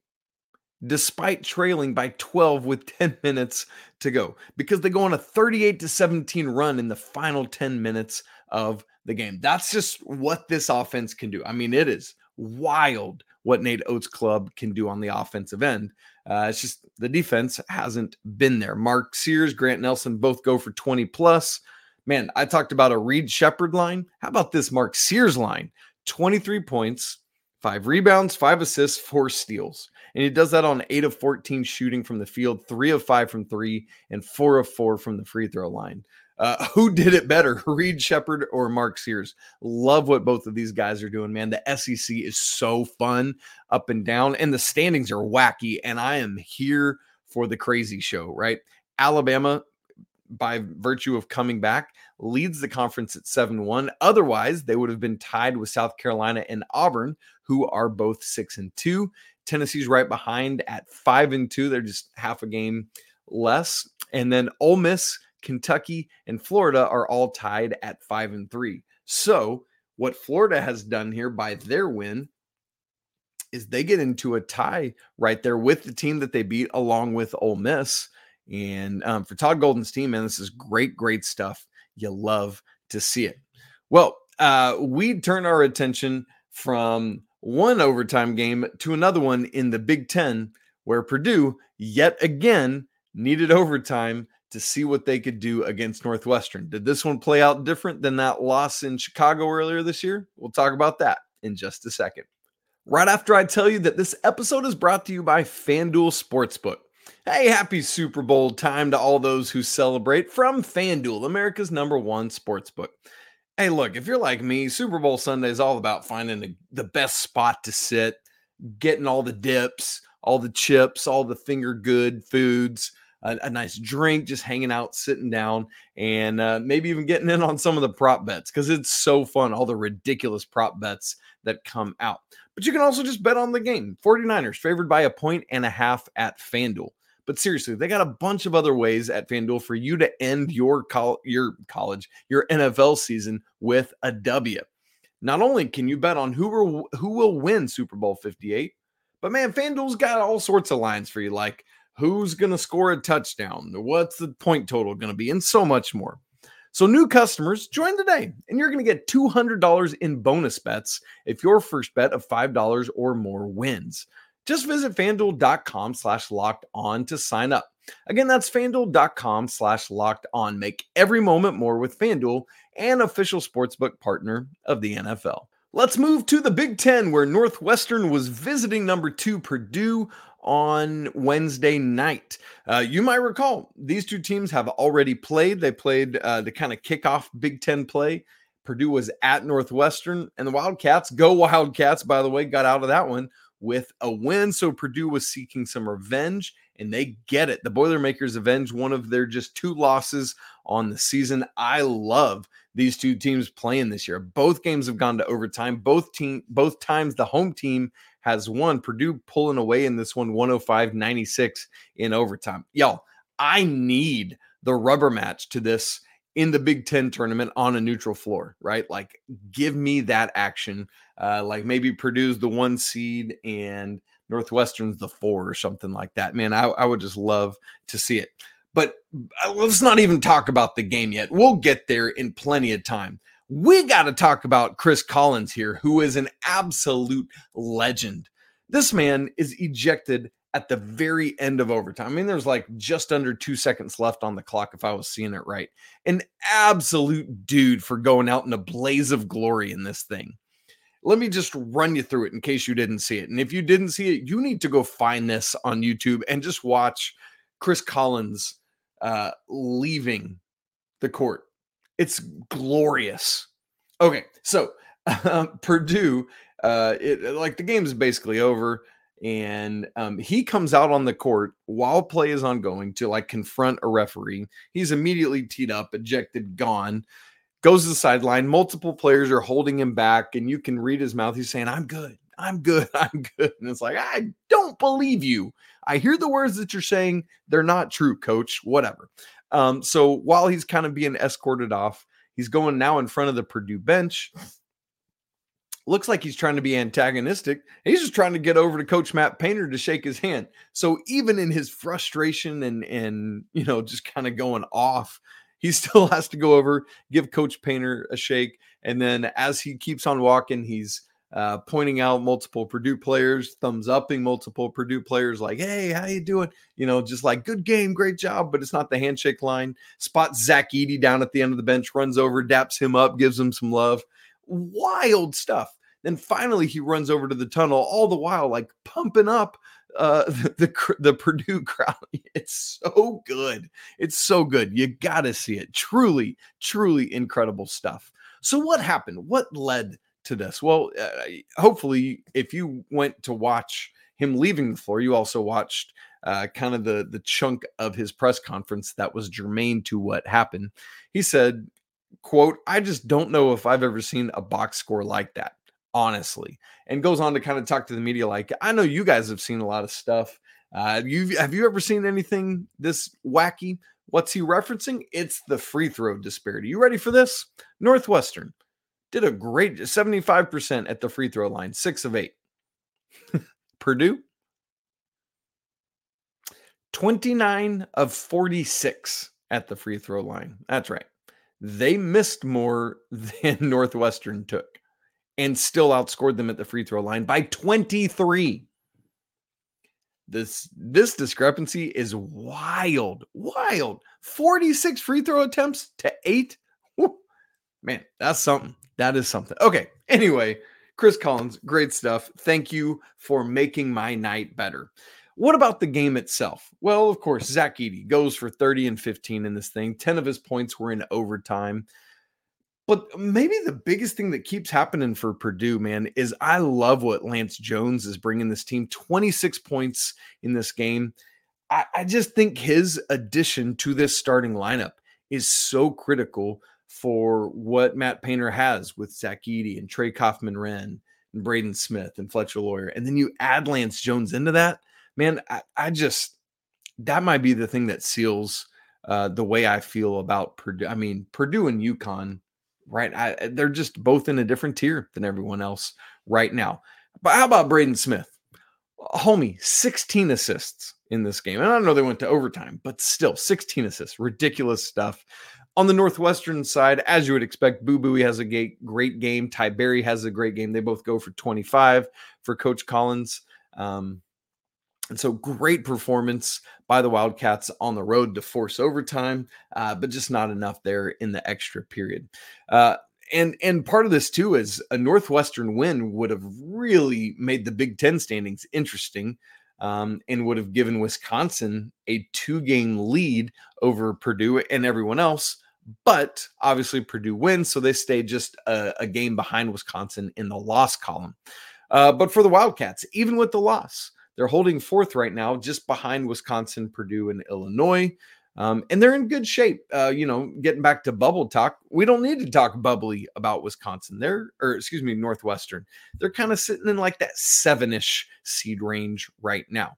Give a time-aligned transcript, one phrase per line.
[0.85, 3.67] despite trailing by 12 with 10 minutes
[4.01, 7.81] to go because they go on a 38 to 17 run in the final 10
[7.81, 9.39] minutes of the game.
[9.41, 11.43] That's just what this offense can do.
[11.45, 15.93] I mean, it is wild what Nate Oats' club can do on the offensive end.
[16.29, 18.75] Uh, it's just the defense hasn't been there.
[18.75, 21.61] Mark Sears, Grant Nelson both go for 20 plus
[22.07, 24.07] man, I talked about a Reed Sheppard line.
[24.21, 25.71] How about this Mark Sears line?
[26.07, 27.19] 23 points,
[27.61, 29.91] five rebounds, five assists, four steals.
[30.15, 33.31] And he does that on eight of 14 shooting from the field, three of five
[33.31, 36.05] from three, and four of four from the free throw line.
[36.39, 39.35] Uh, who did it better, Reed Sheppard or Mark Sears?
[39.61, 41.51] Love what both of these guys are doing, man.
[41.51, 43.35] The SEC is so fun
[43.71, 45.79] up and down, and the standings are wacky.
[45.83, 48.59] And I am here for the crazy show, right?
[48.99, 49.63] Alabama
[50.31, 53.91] by virtue of coming back, leads the conference at 7 1.
[54.01, 58.59] Otherwise, they would have been tied with South Carolina and Auburn, who are both 6
[58.59, 59.11] and 2.
[59.45, 61.69] Tennessee's right behind at 5 and 2.
[61.69, 62.89] They're just half a game
[63.29, 63.89] less.
[64.13, 68.83] And then Ole Miss, Kentucky, and Florida are all tied at 5 and 3.
[69.05, 69.65] So,
[69.97, 72.29] what Florida has done here by their win
[73.53, 77.15] is they get into a tie right there with the team that they beat, along
[77.15, 78.09] with Ole Miss.
[78.53, 81.67] And um, for Todd Golden's team, man, this is great, great stuff.
[81.97, 83.39] You love to see it.
[83.91, 89.79] Well, uh, we turn our attention from one overtime game to another one in the
[89.79, 90.53] Big Ten,
[90.85, 96.69] where Purdue yet again needed overtime to see what they could do against Northwestern.
[96.69, 100.29] Did this one play out different than that loss in Chicago earlier this year?
[100.37, 102.25] We'll talk about that in just a second.
[102.85, 106.77] Right after I tell you that this episode is brought to you by FanDuel Sportsbook.
[107.25, 112.29] Hey, happy Super Bowl time to all those who celebrate from FanDuel, America's number one
[112.29, 112.89] sportsbook.
[113.57, 116.85] Hey, look, if you're like me, Super Bowl Sunday is all about finding the, the
[116.85, 118.17] best spot to sit,
[118.79, 123.77] getting all the dips, all the chips, all the finger good foods, a, a nice
[123.79, 127.83] drink, just hanging out, sitting down, and uh, maybe even getting in on some of
[127.83, 132.21] the prop bets because it's so fun, all the ridiculous prop bets that come out.
[132.57, 133.97] But you can also just bet on the game.
[134.05, 136.89] 49ers favored by a point and a half at FanDuel.
[137.27, 140.53] But seriously, they got a bunch of other ways at FanDuel for you to end
[140.53, 144.61] your col- your college, your NFL season with a W.
[145.21, 148.73] Not only can you bet on who will, who will win Super Bowl 58,
[149.21, 151.65] but man, FanDuel's got all sorts of lines for you like
[151.99, 155.65] who's going to score a touchdown, what's the point total going to be, and so
[155.65, 156.19] much more.
[156.73, 161.43] So, new customers, join today, and you're going to get $200 in bonus bets if
[161.43, 164.07] your first bet of $5 or more wins.
[164.47, 167.69] Just visit fanduel.com slash locked on to sign up.
[168.07, 170.59] Again, that's fanduel.com slash locked on.
[170.59, 172.45] Make every moment more with Fanduel,
[172.77, 175.47] an official sportsbook partner of the NFL.
[175.73, 180.09] Let's move to the Big Ten, where Northwestern was visiting number two Purdue
[180.47, 182.39] on Wednesday night.
[182.67, 185.61] Uh, you might recall these two teams have already played.
[185.61, 188.25] They played uh, kind of kick off Big Ten play.
[188.65, 192.89] Purdue was at Northwestern, and the Wildcats, go Wildcats, by the way, got out of
[192.89, 193.29] that one
[193.61, 194.53] with a win.
[194.53, 197.63] So Purdue was seeking some revenge, and they get it.
[197.63, 200.35] The Boilermakers avenge one of their just two losses
[200.67, 201.45] on the season.
[201.57, 204.19] I love these two teams playing this year.
[204.19, 205.77] Both games have gone to overtime.
[205.77, 207.91] Both team, both times the home team
[208.27, 208.81] has won.
[208.81, 212.65] Purdue pulling away in this one 105-96 in overtime.
[212.73, 213.05] Y'all,
[213.39, 216.01] I need the rubber match to this
[216.35, 218.85] in the Big Ten tournament on a neutral floor, right?
[218.91, 219.21] Like,
[219.53, 220.89] give me that action.
[221.17, 226.35] Uh, like maybe Purdue's the one seed and Northwestern's the four or something like that.
[226.35, 227.55] Man, I, I would just love
[227.89, 228.31] to see it.
[228.75, 231.31] But uh, let's not even talk about the game yet.
[231.31, 233.21] We'll get there in plenty of time.
[233.49, 238.29] We got to talk about Chris Collins here, who is an absolute legend.
[238.69, 242.07] This man is ejected at the very end of overtime.
[242.07, 245.07] I mean, there's like just under two seconds left on the clock if I was
[245.07, 245.69] seeing it right.
[246.07, 250.35] An absolute dude for going out in a blaze of glory in this thing.
[251.05, 253.29] Let me just run you through it in case you didn't see it.
[253.29, 256.43] And if you didn't see it, you need to go find this on YouTube and
[256.43, 257.15] just watch
[257.61, 258.57] Chris Collins
[259.03, 260.41] uh, leaving
[261.01, 261.43] the court.
[261.99, 263.49] It's glorious.
[264.01, 264.73] Okay, so
[265.07, 266.27] uh, Purdue,
[266.63, 268.83] uh, it like the game is basically over
[269.23, 273.79] and um, he comes out on the court while play is ongoing to like confront
[273.83, 274.47] a referee.
[274.73, 277.05] He's immediately teed up, ejected, gone.
[277.63, 278.47] Goes to the sideline.
[278.47, 281.35] Multiple players are holding him back, and you can read his mouth.
[281.35, 282.19] He's saying, "I'm good.
[282.39, 282.89] I'm good.
[282.95, 285.53] I'm good." And it's like, I don't believe you.
[285.87, 287.25] I hear the words that you're saying.
[287.49, 288.61] They're not true, Coach.
[288.63, 289.09] Whatever.
[289.57, 293.37] Um, so while he's kind of being escorted off, he's going now in front of
[293.37, 294.33] the Purdue bench
[295.87, 297.63] looks like he's trying to be antagonistic.
[297.85, 300.49] He's just trying to get over to Coach Matt Painter to shake his hand.
[300.73, 305.21] So even in his frustration and and you know just kind of going off,
[305.59, 309.77] he still has to go over, give Coach Painter a shake, and then as he
[309.77, 311.03] keeps on walking, he's
[311.33, 316.21] uh, pointing out multiple Purdue players, thumbs upping multiple Purdue players, like, "Hey, how you
[316.21, 319.77] doing?" You know, just like, "Good game, great job," but it's not the handshake line.
[319.99, 323.19] Spots Zach Edey down at the end of the bench, runs over, daps him up,
[323.19, 324.03] gives him some love
[324.47, 325.77] wild stuff.
[326.03, 329.59] Then finally, he runs over to the tunnel, all the while like pumping up
[329.97, 331.95] uh, the, the, the Purdue crowd.
[332.35, 333.69] It's so good.
[333.99, 334.77] It's so good.
[334.77, 335.73] You got to see it.
[335.73, 338.13] Truly, truly incredible stuff.
[338.41, 339.27] So, what happened?
[339.27, 340.63] What led to this?
[340.63, 341.09] Well, uh,
[341.57, 345.93] hopefully, if you went to watch him leaving the floor, you also watched
[346.23, 350.27] uh, kind of the the chunk of his press conference that was germane to what
[350.27, 350.71] happened.
[351.13, 351.69] He said,
[352.23, 355.53] quote, I just don't know if I've ever seen a box score like that,
[355.95, 356.59] honestly.
[356.89, 359.29] And goes on to kind of talk to the media like, I know you guys
[359.29, 360.39] have seen a lot of stuff.
[360.75, 363.79] Uh, you have you ever seen anything this wacky?
[364.07, 365.07] What's he referencing?
[365.13, 366.69] It's the free throw disparity.
[366.69, 367.47] You ready for this?
[367.81, 368.53] Northwestern
[369.13, 372.35] did a great 75% at the free throw line, six of eight.
[373.79, 374.19] Purdue,
[376.93, 380.57] 29 of 46 at the free throw line.
[380.69, 381.05] That's right.
[381.61, 384.67] They missed more than Northwestern took
[385.39, 388.67] and still outscored them at the free throw line by 23.
[390.29, 393.25] This this discrepancy is wild.
[393.35, 394.01] Wild.
[394.23, 396.57] 46 free throw attempts to 8.
[396.97, 397.17] Woo.
[397.83, 398.75] Man, that's something.
[398.99, 399.57] That is something.
[399.61, 399.89] Okay.
[400.09, 400.59] Anyway,
[400.97, 402.31] Chris Collins, great stuff.
[402.39, 404.91] Thank you for making my night better.
[405.35, 406.71] What about the game itself?
[406.81, 409.95] Well, of course, Zach Edey goes for 30 and 15 in this thing.
[409.95, 411.87] 10 of his points were in overtime.
[412.87, 417.25] But maybe the biggest thing that keeps happening for Purdue, man, is I love what
[417.25, 421.13] Lance Jones is bringing this team 26 points in this game.
[421.69, 424.93] I, I just think his addition to this starting lineup
[425.31, 426.63] is so critical
[427.01, 430.99] for what Matt Painter has with Zach Edey and Trey Kaufman-Renn
[431.35, 432.89] and Braden Smith and Fletcher Loyer.
[432.89, 434.81] And then you add Lance Jones into that,
[435.17, 436.37] man, I, I just,
[437.01, 438.67] that might be the thing that seals
[439.05, 440.87] uh, the way I feel about Purdue.
[440.87, 442.41] I mean, Purdue and UConn,
[442.89, 443.15] right?
[443.15, 445.93] I, they're just both in a different tier than everyone else
[446.27, 446.83] right now.
[447.23, 448.31] But how about Braden Smith?
[448.99, 451.61] Homie, 16 assists in this game.
[451.61, 454.19] And I don't know they went to overtime, but still 16 assists.
[454.19, 455.25] Ridiculous stuff.
[455.77, 459.51] On the Northwestern side, as you would expect, Boo Buie has a great game.
[459.51, 460.73] Ty Berry has a great game.
[460.73, 462.09] They both go for 25
[462.43, 463.43] for Coach Collins.
[463.77, 464.23] Um,
[465.11, 470.11] and so great performance by the Wildcats on the road to force overtime, uh, but
[470.11, 472.29] just not enough there in the extra period.
[472.69, 472.97] Uh,
[473.33, 477.73] and and part of this too is a Northwestern win would have really made the
[477.73, 479.37] Big Ten standings interesting,
[479.81, 483.53] um, and would have given Wisconsin a two game lead
[483.83, 485.59] over Purdue and everyone else.
[486.05, 490.59] But obviously Purdue wins, so they stay just a, a game behind Wisconsin in the
[490.59, 491.37] loss column.
[491.91, 495.87] Uh, but for the Wildcats, even with the loss, they're holding fourth right now, just
[495.87, 498.15] behind Wisconsin, Purdue, and Illinois.
[498.59, 499.81] Um, and they're in good shape.
[499.93, 503.63] Uh, you know, getting back to bubble talk, we don't need to talk bubbly about
[503.63, 504.19] Wisconsin.
[504.19, 505.85] They're, or excuse me, Northwestern.
[506.19, 509.97] They're kind of sitting in like that seven ish seed range right now.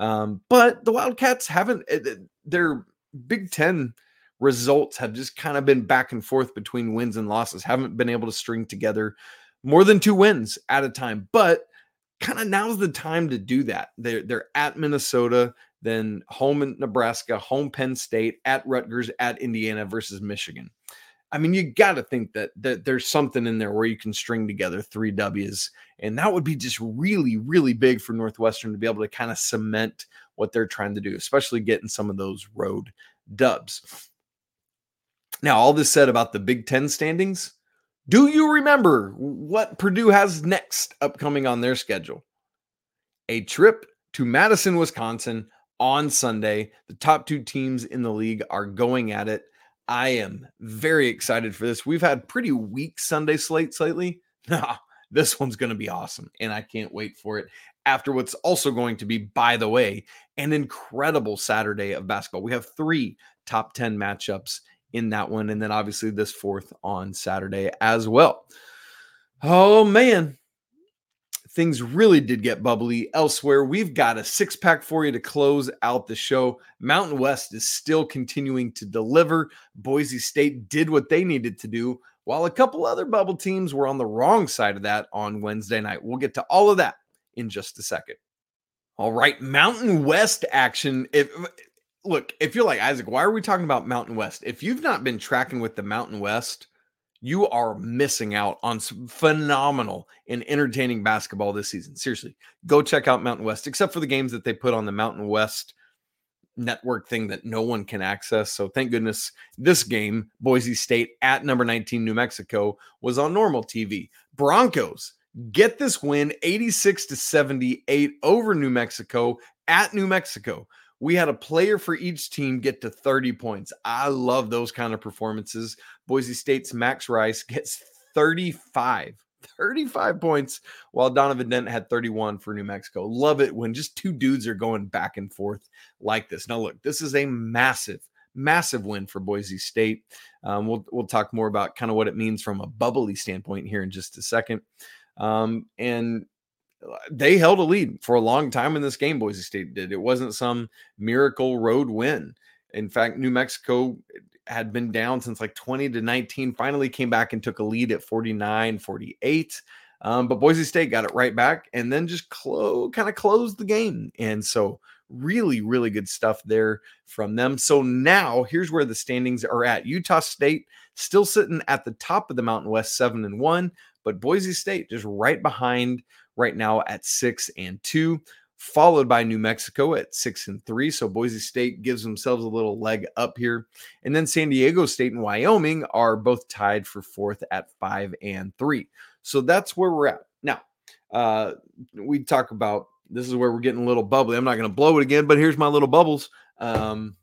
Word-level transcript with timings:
Um, 0.00 0.40
but 0.48 0.84
the 0.84 0.92
Wildcats 0.92 1.46
haven't, 1.46 1.84
eh, 1.88 2.00
their 2.44 2.86
Big 3.26 3.50
Ten 3.50 3.94
results 4.42 4.96
have 4.96 5.12
just 5.12 5.36
kind 5.36 5.56
of 5.56 5.64
been 5.64 5.82
back 5.82 6.10
and 6.10 6.24
forth 6.24 6.52
between 6.54 6.94
wins 6.94 7.16
and 7.16 7.28
losses, 7.28 7.62
haven't 7.62 7.96
been 7.96 8.08
able 8.08 8.26
to 8.26 8.32
string 8.32 8.66
together 8.66 9.14
more 9.62 9.84
than 9.84 10.00
two 10.00 10.14
wins 10.14 10.58
at 10.68 10.84
a 10.84 10.90
time. 10.90 11.28
But 11.32 11.60
kind 12.20 12.40
of 12.40 12.48
now's 12.48 12.76
the 12.76 12.88
time 12.88 13.30
to 13.30 13.38
do 13.38 13.62
that. 13.64 13.90
They're 13.96 14.22
they're 14.22 14.46
at 14.56 14.76
Minnesota, 14.76 15.54
then 15.80 16.22
home 16.28 16.62
in 16.62 16.76
Nebraska, 16.78 17.38
home 17.38 17.70
Penn 17.70 17.94
State, 17.94 18.40
at 18.44 18.66
Rutgers, 18.66 19.10
at 19.20 19.40
Indiana 19.40 19.84
versus 19.86 20.20
Michigan. 20.20 20.70
I 21.30 21.38
mean, 21.38 21.54
you 21.54 21.70
got 21.72 21.92
to 21.92 22.02
think 22.02 22.32
that 22.32 22.50
that 22.56 22.84
there's 22.84 23.06
something 23.06 23.46
in 23.46 23.58
there 23.58 23.72
where 23.72 23.86
you 23.86 23.96
can 23.96 24.12
string 24.12 24.48
together 24.48 24.82
three 24.82 25.12
W's, 25.12 25.70
and 26.00 26.18
that 26.18 26.32
would 26.32 26.44
be 26.44 26.56
just 26.56 26.80
really, 26.80 27.36
really 27.36 27.74
big 27.74 28.00
for 28.00 28.12
Northwestern 28.12 28.72
to 28.72 28.78
be 28.78 28.88
able 28.88 29.02
to 29.02 29.08
kind 29.08 29.30
of 29.30 29.38
cement 29.38 30.06
what 30.34 30.50
they're 30.50 30.66
trying 30.66 30.96
to 30.96 31.00
do, 31.00 31.14
especially 31.14 31.60
getting 31.60 31.88
some 31.88 32.10
of 32.10 32.16
those 32.16 32.48
road 32.56 32.92
dubs. 33.36 34.10
Now, 35.42 35.58
all 35.58 35.72
this 35.72 35.90
said 35.90 36.08
about 36.08 36.32
the 36.32 36.38
Big 36.38 36.66
Ten 36.66 36.88
standings, 36.88 37.54
do 38.08 38.28
you 38.28 38.52
remember 38.52 39.10
what 39.16 39.78
Purdue 39.78 40.08
has 40.08 40.44
next 40.44 40.94
upcoming 41.00 41.46
on 41.46 41.60
their 41.60 41.74
schedule? 41.74 42.24
A 43.28 43.42
trip 43.42 43.86
to 44.14 44.24
Madison, 44.24 44.76
Wisconsin 44.76 45.48
on 45.80 46.10
Sunday. 46.10 46.72
The 46.88 46.94
top 46.94 47.26
two 47.26 47.42
teams 47.42 47.84
in 47.84 48.02
the 48.02 48.12
league 48.12 48.42
are 48.50 48.66
going 48.66 49.12
at 49.12 49.28
it. 49.28 49.42
I 49.88 50.10
am 50.10 50.46
very 50.60 51.08
excited 51.08 51.56
for 51.56 51.66
this. 51.66 51.84
We've 51.84 52.00
had 52.00 52.28
pretty 52.28 52.52
weak 52.52 53.00
Sunday 53.00 53.36
slates 53.36 53.80
lately. 53.80 54.20
This 55.12 55.38
one's 55.38 55.56
going 55.56 55.68
to 55.68 55.76
be 55.76 55.90
awesome, 55.90 56.30
and 56.40 56.50
I 56.50 56.62
can't 56.62 56.92
wait 56.92 57.18
for 57.18 57.38
it. 57.38 57.46
After 57.84 58.12
what's 58.12 58.32
also 58.32 58.70
going 58.70 58.96
to 58.96 59.04
be, 59.04 59.18
by 59.18 59.58
the 59.58 59.68
way, 59.68 60.06
an 60.38 60.54
incredible 60.54 61.36
Saturday 61.36 61.92
of 61.92 62.06
basketball. 62.06 62.42
We 62.42 62.52
have 62.52 62.74
three 62.78 63.18
top 63.44 63.74
10 63.74 63.98
matchups 63.98 64.60
in 64.92 65.10
that 65.10 65.28
one. 65.28 65.50
And 65.50 65.62
then 65.62 65.72
obviously 65.72 66.10
this 66.10 66.32
fourth 66.32 66.72
on 66.82 67.14
Saturday 67.14 67.70
as 67.80 68.08
well. 68.08 68.46
Oh, 69.42 69.84
man. 69.84 70.38
Things 71.50 71.82
really 71.82 72.20
did 72.20 72.42
get 72.42 72.62
bubbly 72.62 73.10
elsewhere. 73.12 73.62
We've 73.62 73.92
got 73.92 74.16
a 74.16 74.24
six 74.24 74.56
pack 74.56 74.82
for 74.82 75.04
you 75.04 75.12
to 75.12 75.20
close 75.20 75.70
out 75.82 76.06
the 76.06 76.14
show. 76.14 76.58
Mountain 76.80 77.18
West 77.18 77.52
is 77.52 77.68
still 77.68 78.06
continuing 78.06 78.72
to 78.72 78.86
deliver. 78.86 79.50
Boise 79.74 80.18
State 80.18 80.70
did 80.70 80.88
what 80.88 81.10
they 81.10 81.24
needed 81.24 81.58
to 81.58 81.68
do, 81.68 82.00
while 82.24 82.46
a 82.46 82.50
couple 82.50 82.86
other 82.86 83.04
bubble 83.04 83.36
teams 83.36 83.74
were 83.74 83.86
on 83.86 83.98
the 83.98 84.06
wrong 84.06 84.48
side 84.48 84.76
of 84.76 84.82
that 84.84 85.08
on 85.12 85.42
Wednesday 85.42 85.82
night. 85.82 86.02
We'll 86.02 86.16
get 86.16 86.32
to 86.34 86.42
all 86.48 86.70
of 86.70 86.78
that 86.78 86.94
in 87.34 87.50
just 87.50 87.78
a 87.78 87.82
second. 87.82 88.16
All 88.96 89.12
right, 89.12 89.38
Mountain 89.42 90.04
West 90.04 90.46
action. 90.52 91.06
If 91.12 91.28
look, 92.04 92.32
if 92.40 92.54
you're 92.54 92.64
like 92.64 92.80
Isaac, 92.80 93.08
why 93.08 93.22
are 93.22 93.30
we 93.30 93.40
talking 93.40 93.64
about 93.64 93.86
Mountain 93.86 94.16
West? 94.16 94.42
If 94.44 94.62
you've 94.62 94.82
not 94.82 95.04
been 95.04 95.18
tracking 95.18 95.60
with 95.60 95.76
the 95.76 95.82
Mountain 95.82 96.20
West, 96.20 96.68
you 97.20 97.48
are 97.50 97.78
missing 97.78 98.34
out 98.34 98.58
on 98.62 98.80
some 98.80 99.06
phenomenal 99.06 100.08
and 100.28 100.44
entertaining 100.48 101.04
basketball 101.04 101.52
this 101.52 101.68
season. 101.68 101.94
Seriously, 101.94 102.36
go 102.66 102.82
check 102.82 103.06
out 103.06 103.22
Mountain 103.22 103.46
West, 103.46 103.66
except 103.66 103.92
for 103.92 104.00
the 104.00 104.06
games 104.06 104.32
that 104.32 104.44
they 104.44 104.52
put 104.52 104.74
on 104.74 104.84
the 104.84 104.92
Mountain 104.92 105.28
West 105.28 105.74
network 106.56 107.08
thing 107.08 107.28
that 107.28 107.44
no 107.44 107.62
one 107.62 107.84
can 107.84 108.02
access. 108.02 108.52
So 108.52 108.68
thank 108.68 108.90
goodness 108.90 109.32
this 109.56 109.84
game, 109.84 110.28
Boise 110.40 110.74
State 110.74 111.12
at 111.22 111.44
number 111.44 111.64
19 111.64 112.04
New 112.04 112.14
Mexico, 112.14 112.76
was 113.00 113.18
on 113.18 113.32
normal 113.32 113.62
TV. 113.62 114.10
Broncos 114.34 115.14
get 115.52 115.78
this 115.78 116.02
win 116.02 116.32
86 116.42 117.06
to 117.06 117.16
78 117.16 118.12
over 118.22 118.54
New 118.54 118.68
Mexico 118.68 119.38
at 119.68 119.94
New 119.94 120.06
Mexico 120.06 120.66
we 121.02 121.16
had 121.16 121.28
a 121.28 121.34
player 121.34 121.78
for 121.78 121.96
each 121.96 122.30
team 122.30 122.60
get 122.60 122.80
to 122.80 122.88
30 122.88 123.32
points. 123.32 123.72
I 123.84 124.06
love 124.06 124.50
those 124.50 124.70
kind 124.70 124.94
of 124.94 125.00
performances. 125.00 125.76
Boise 126.06 126.32
State's 126.32 126.72
Max 126.72 127.08
Rice 127.08 127.42
gets 127.48 127.82
35. 128.14 129.16
35 129.58 130.20
points 130.20 130.60
while 130.92 131.10
Donovan 131.10 131.48
Dent 131.48 131.68
had 131.68 131.90
31 131.90 132.38
for 132.38 132.54
New 132.54 132.62
Mexico. 132.62 133.04
Love 133.04 133.40
it 133.40 133.52
when 133.52 133.74
just 133.74 133.96
two 133.96 134.12
dudes 134.12 134.46
are 134.46 134.54
going 134.54 134.86
back 134.86 135.16
and 135.16 135.34
forth 135.34 135.68
like 136.00 136.28
this. 136.28 136.48
Now, 136.48 136.60
look, 136.60 136.80
this 136.82 137.02
is 137.02 137.16
a 137.16 137.26
massive, 137.26 138.08
massive 138.36 138.86
win 138.86 139.08
for 139.08 139.18
Boise 139.18 139.58
State. 139.58 140.04
Um, 140.44 140.68
we'll, 140.68 140.86
we'll 140.92 141.08
talk 141.08 141.34
more 141.34 141.48
about 141.48 141.74
kind 141.74 141.90
of 141.90 141.96
what 141.96 142.06
it 142.06 142.16
means 142.16 142.44
from 142.44 142.60
a 142.60 142.68
bubbly 142.68 143.16
standpoint 143.16 143.66
here 143.66 143.82
in 143.82 143.90
just 143.90 144.18
a 144.18 144.22
second. 144.22 144.60
Um, 145.16 145.66
and 145.78 146.26
they 147.10 147.38
held 147.38 147.58
a 147.58 147.62
lead 147.62 148.02
for 148.02 148.16
a 148.16 148.20
long 148.20 148.50
time 148.50 148.76
in 148.76 148.82
this 148.82 148.96
game. 148.96 149.18
Boise 149.18 149.42
State 149.42 149.74
did. 149.74 149.92
It 149.92 150.00
wasn't 150.00 150.34
some 150.34 150.68
miracle 150.98 151.58
road 151.58 151.88
win. 151.88 152.34
In 152.74 152.88
fact, 152.88 153.18
New 153.18 153.30
Mexico 153.30 153.96
had 154.46 154.72
been 154.72 154.90
down 154.90 155.20
since 155.20 155.40
like 155.40 155.54
20 155.54 155.90
to 155.90 156.00
19, 156.00 156.54
finally 156.54 156.88
came 156.88 157.10
back 157.10 157.32
and 157.32 157.42
took 157.42 157.58
a 157.58 157.64
lead 157.64 157.92
at 157.92 158.02
49 158.02 158.78
48. 158.78 159.62
Um, 160.04 160.26
but 160.26 160.40
Boise 160.40 160.64
State 160.64 160.90
got 160.90 161.04
it 161.04 161.14
right 161.14 161.34
back 161.34 161.68
and 161.72 161.92
then 161.92 162.08
just 162.08 162.28
close, 162.28 162.90
kind 162.92 163.08
of 163.08 163.14
closed 163.14 163.58
the 163.58 163.64
game. 163.64 164.10
And 164.18 164.44
so, 164.44 164.80
really, 165.08 165.60
really 165.60 165.90
good 165.90 166.08
stuff 166.08 166.40
there 166.44 166.80
from 167.06 167.36
them. 167.36 167.58
So 167.58 167.82
now 167.82 168.44
here's 168.44 168.72
where 168.72 168.84
the 168.84 168.94
standings 168.94 169.44
are 169.44 169.64
at. 169.64 169.86
Utah 169.86 170.20
State 170.20 170.66
still 170.94 171.24
sitting 171.24 171.60
at 171.68 171.84
the 171.84 171.92
top 171.92 172.30
of 172.30 172.36
the 172.36 172.42
Mountain 172.42 172.70
West, 172.70 172.96
seven 172.96 173.24
and 173.24 173.38
one, 173.38 173.70
but 174.04 174.20
Boise 174.20 174.52
State 174.52 174.90
just 174.90 175.04
right 175.06 175.42
behind 175.42 176.02
right 176.36 176.56
now 176.56 176.82
at 176.86 177.04
six 177.04 177.50
and 177.56 177.82
two 177.82 178.20
followed 178.62 179.08
by 179.08 179.24
New 179.24 179.40
Mexico 179.40 179.96
at 179.96 180.14
six 180.14 180.46
and 180.46 180.64
three. 180.64 180.88
So 180.88 181.08
Boise 181.08 181.40
State 181.40 181.82
gives 181.82 182.04
themselves 182.04 182.44
a 182.44 182.48
little 182.48 182.78
leg 182.78 183.04
up 183.16 183.36
here. 183.36 183.66
And 184.04 184.14
then 184.14 184.24
San 184.24 184.50
Diego 184.50 184.86
State 184.86 185.10
and 185.10 185.20
Wyoming 185.20 185.84
are 185.86 186.16
both 186.16 186.46
tied 186.46 186.86
for 186.86 187.02
fourth 187.02 187.42
at 187.50 187.72
five 187.80 188.14
and 188.22 188.56
three. 188.58 188.86
So 189.22 189.40
that's 189.40 189.76
where 189.76 189.90
we're 189.90 190.06
at. 190.06 190.20
Now, 190.44 190.62
uh, 191.12 191.54
we 191.92 192.20
talk 192.20 192.52
about 192.52 192.86
this 193.10 193.26
is 193.26 193.34
where 193.34 193.50
we're 193.50 193.58
getting 193.58 193.82
a 193.82 193.86
little 193.86 194.04
bubbly. 194.04 194.36
I'm 194.36 194.44
not 194.44 194.54
going 194.54 194.70
to 194.70 194.74
blow 194.74 194.96
it 194.96 195.02
again, 195.02 195.26
but 195.26 195.38
here's 195.38 195.58
my 195.58 195.66
little 195.66 195.88
bubbles. 195.88 196.30
Um, 196.58 197.16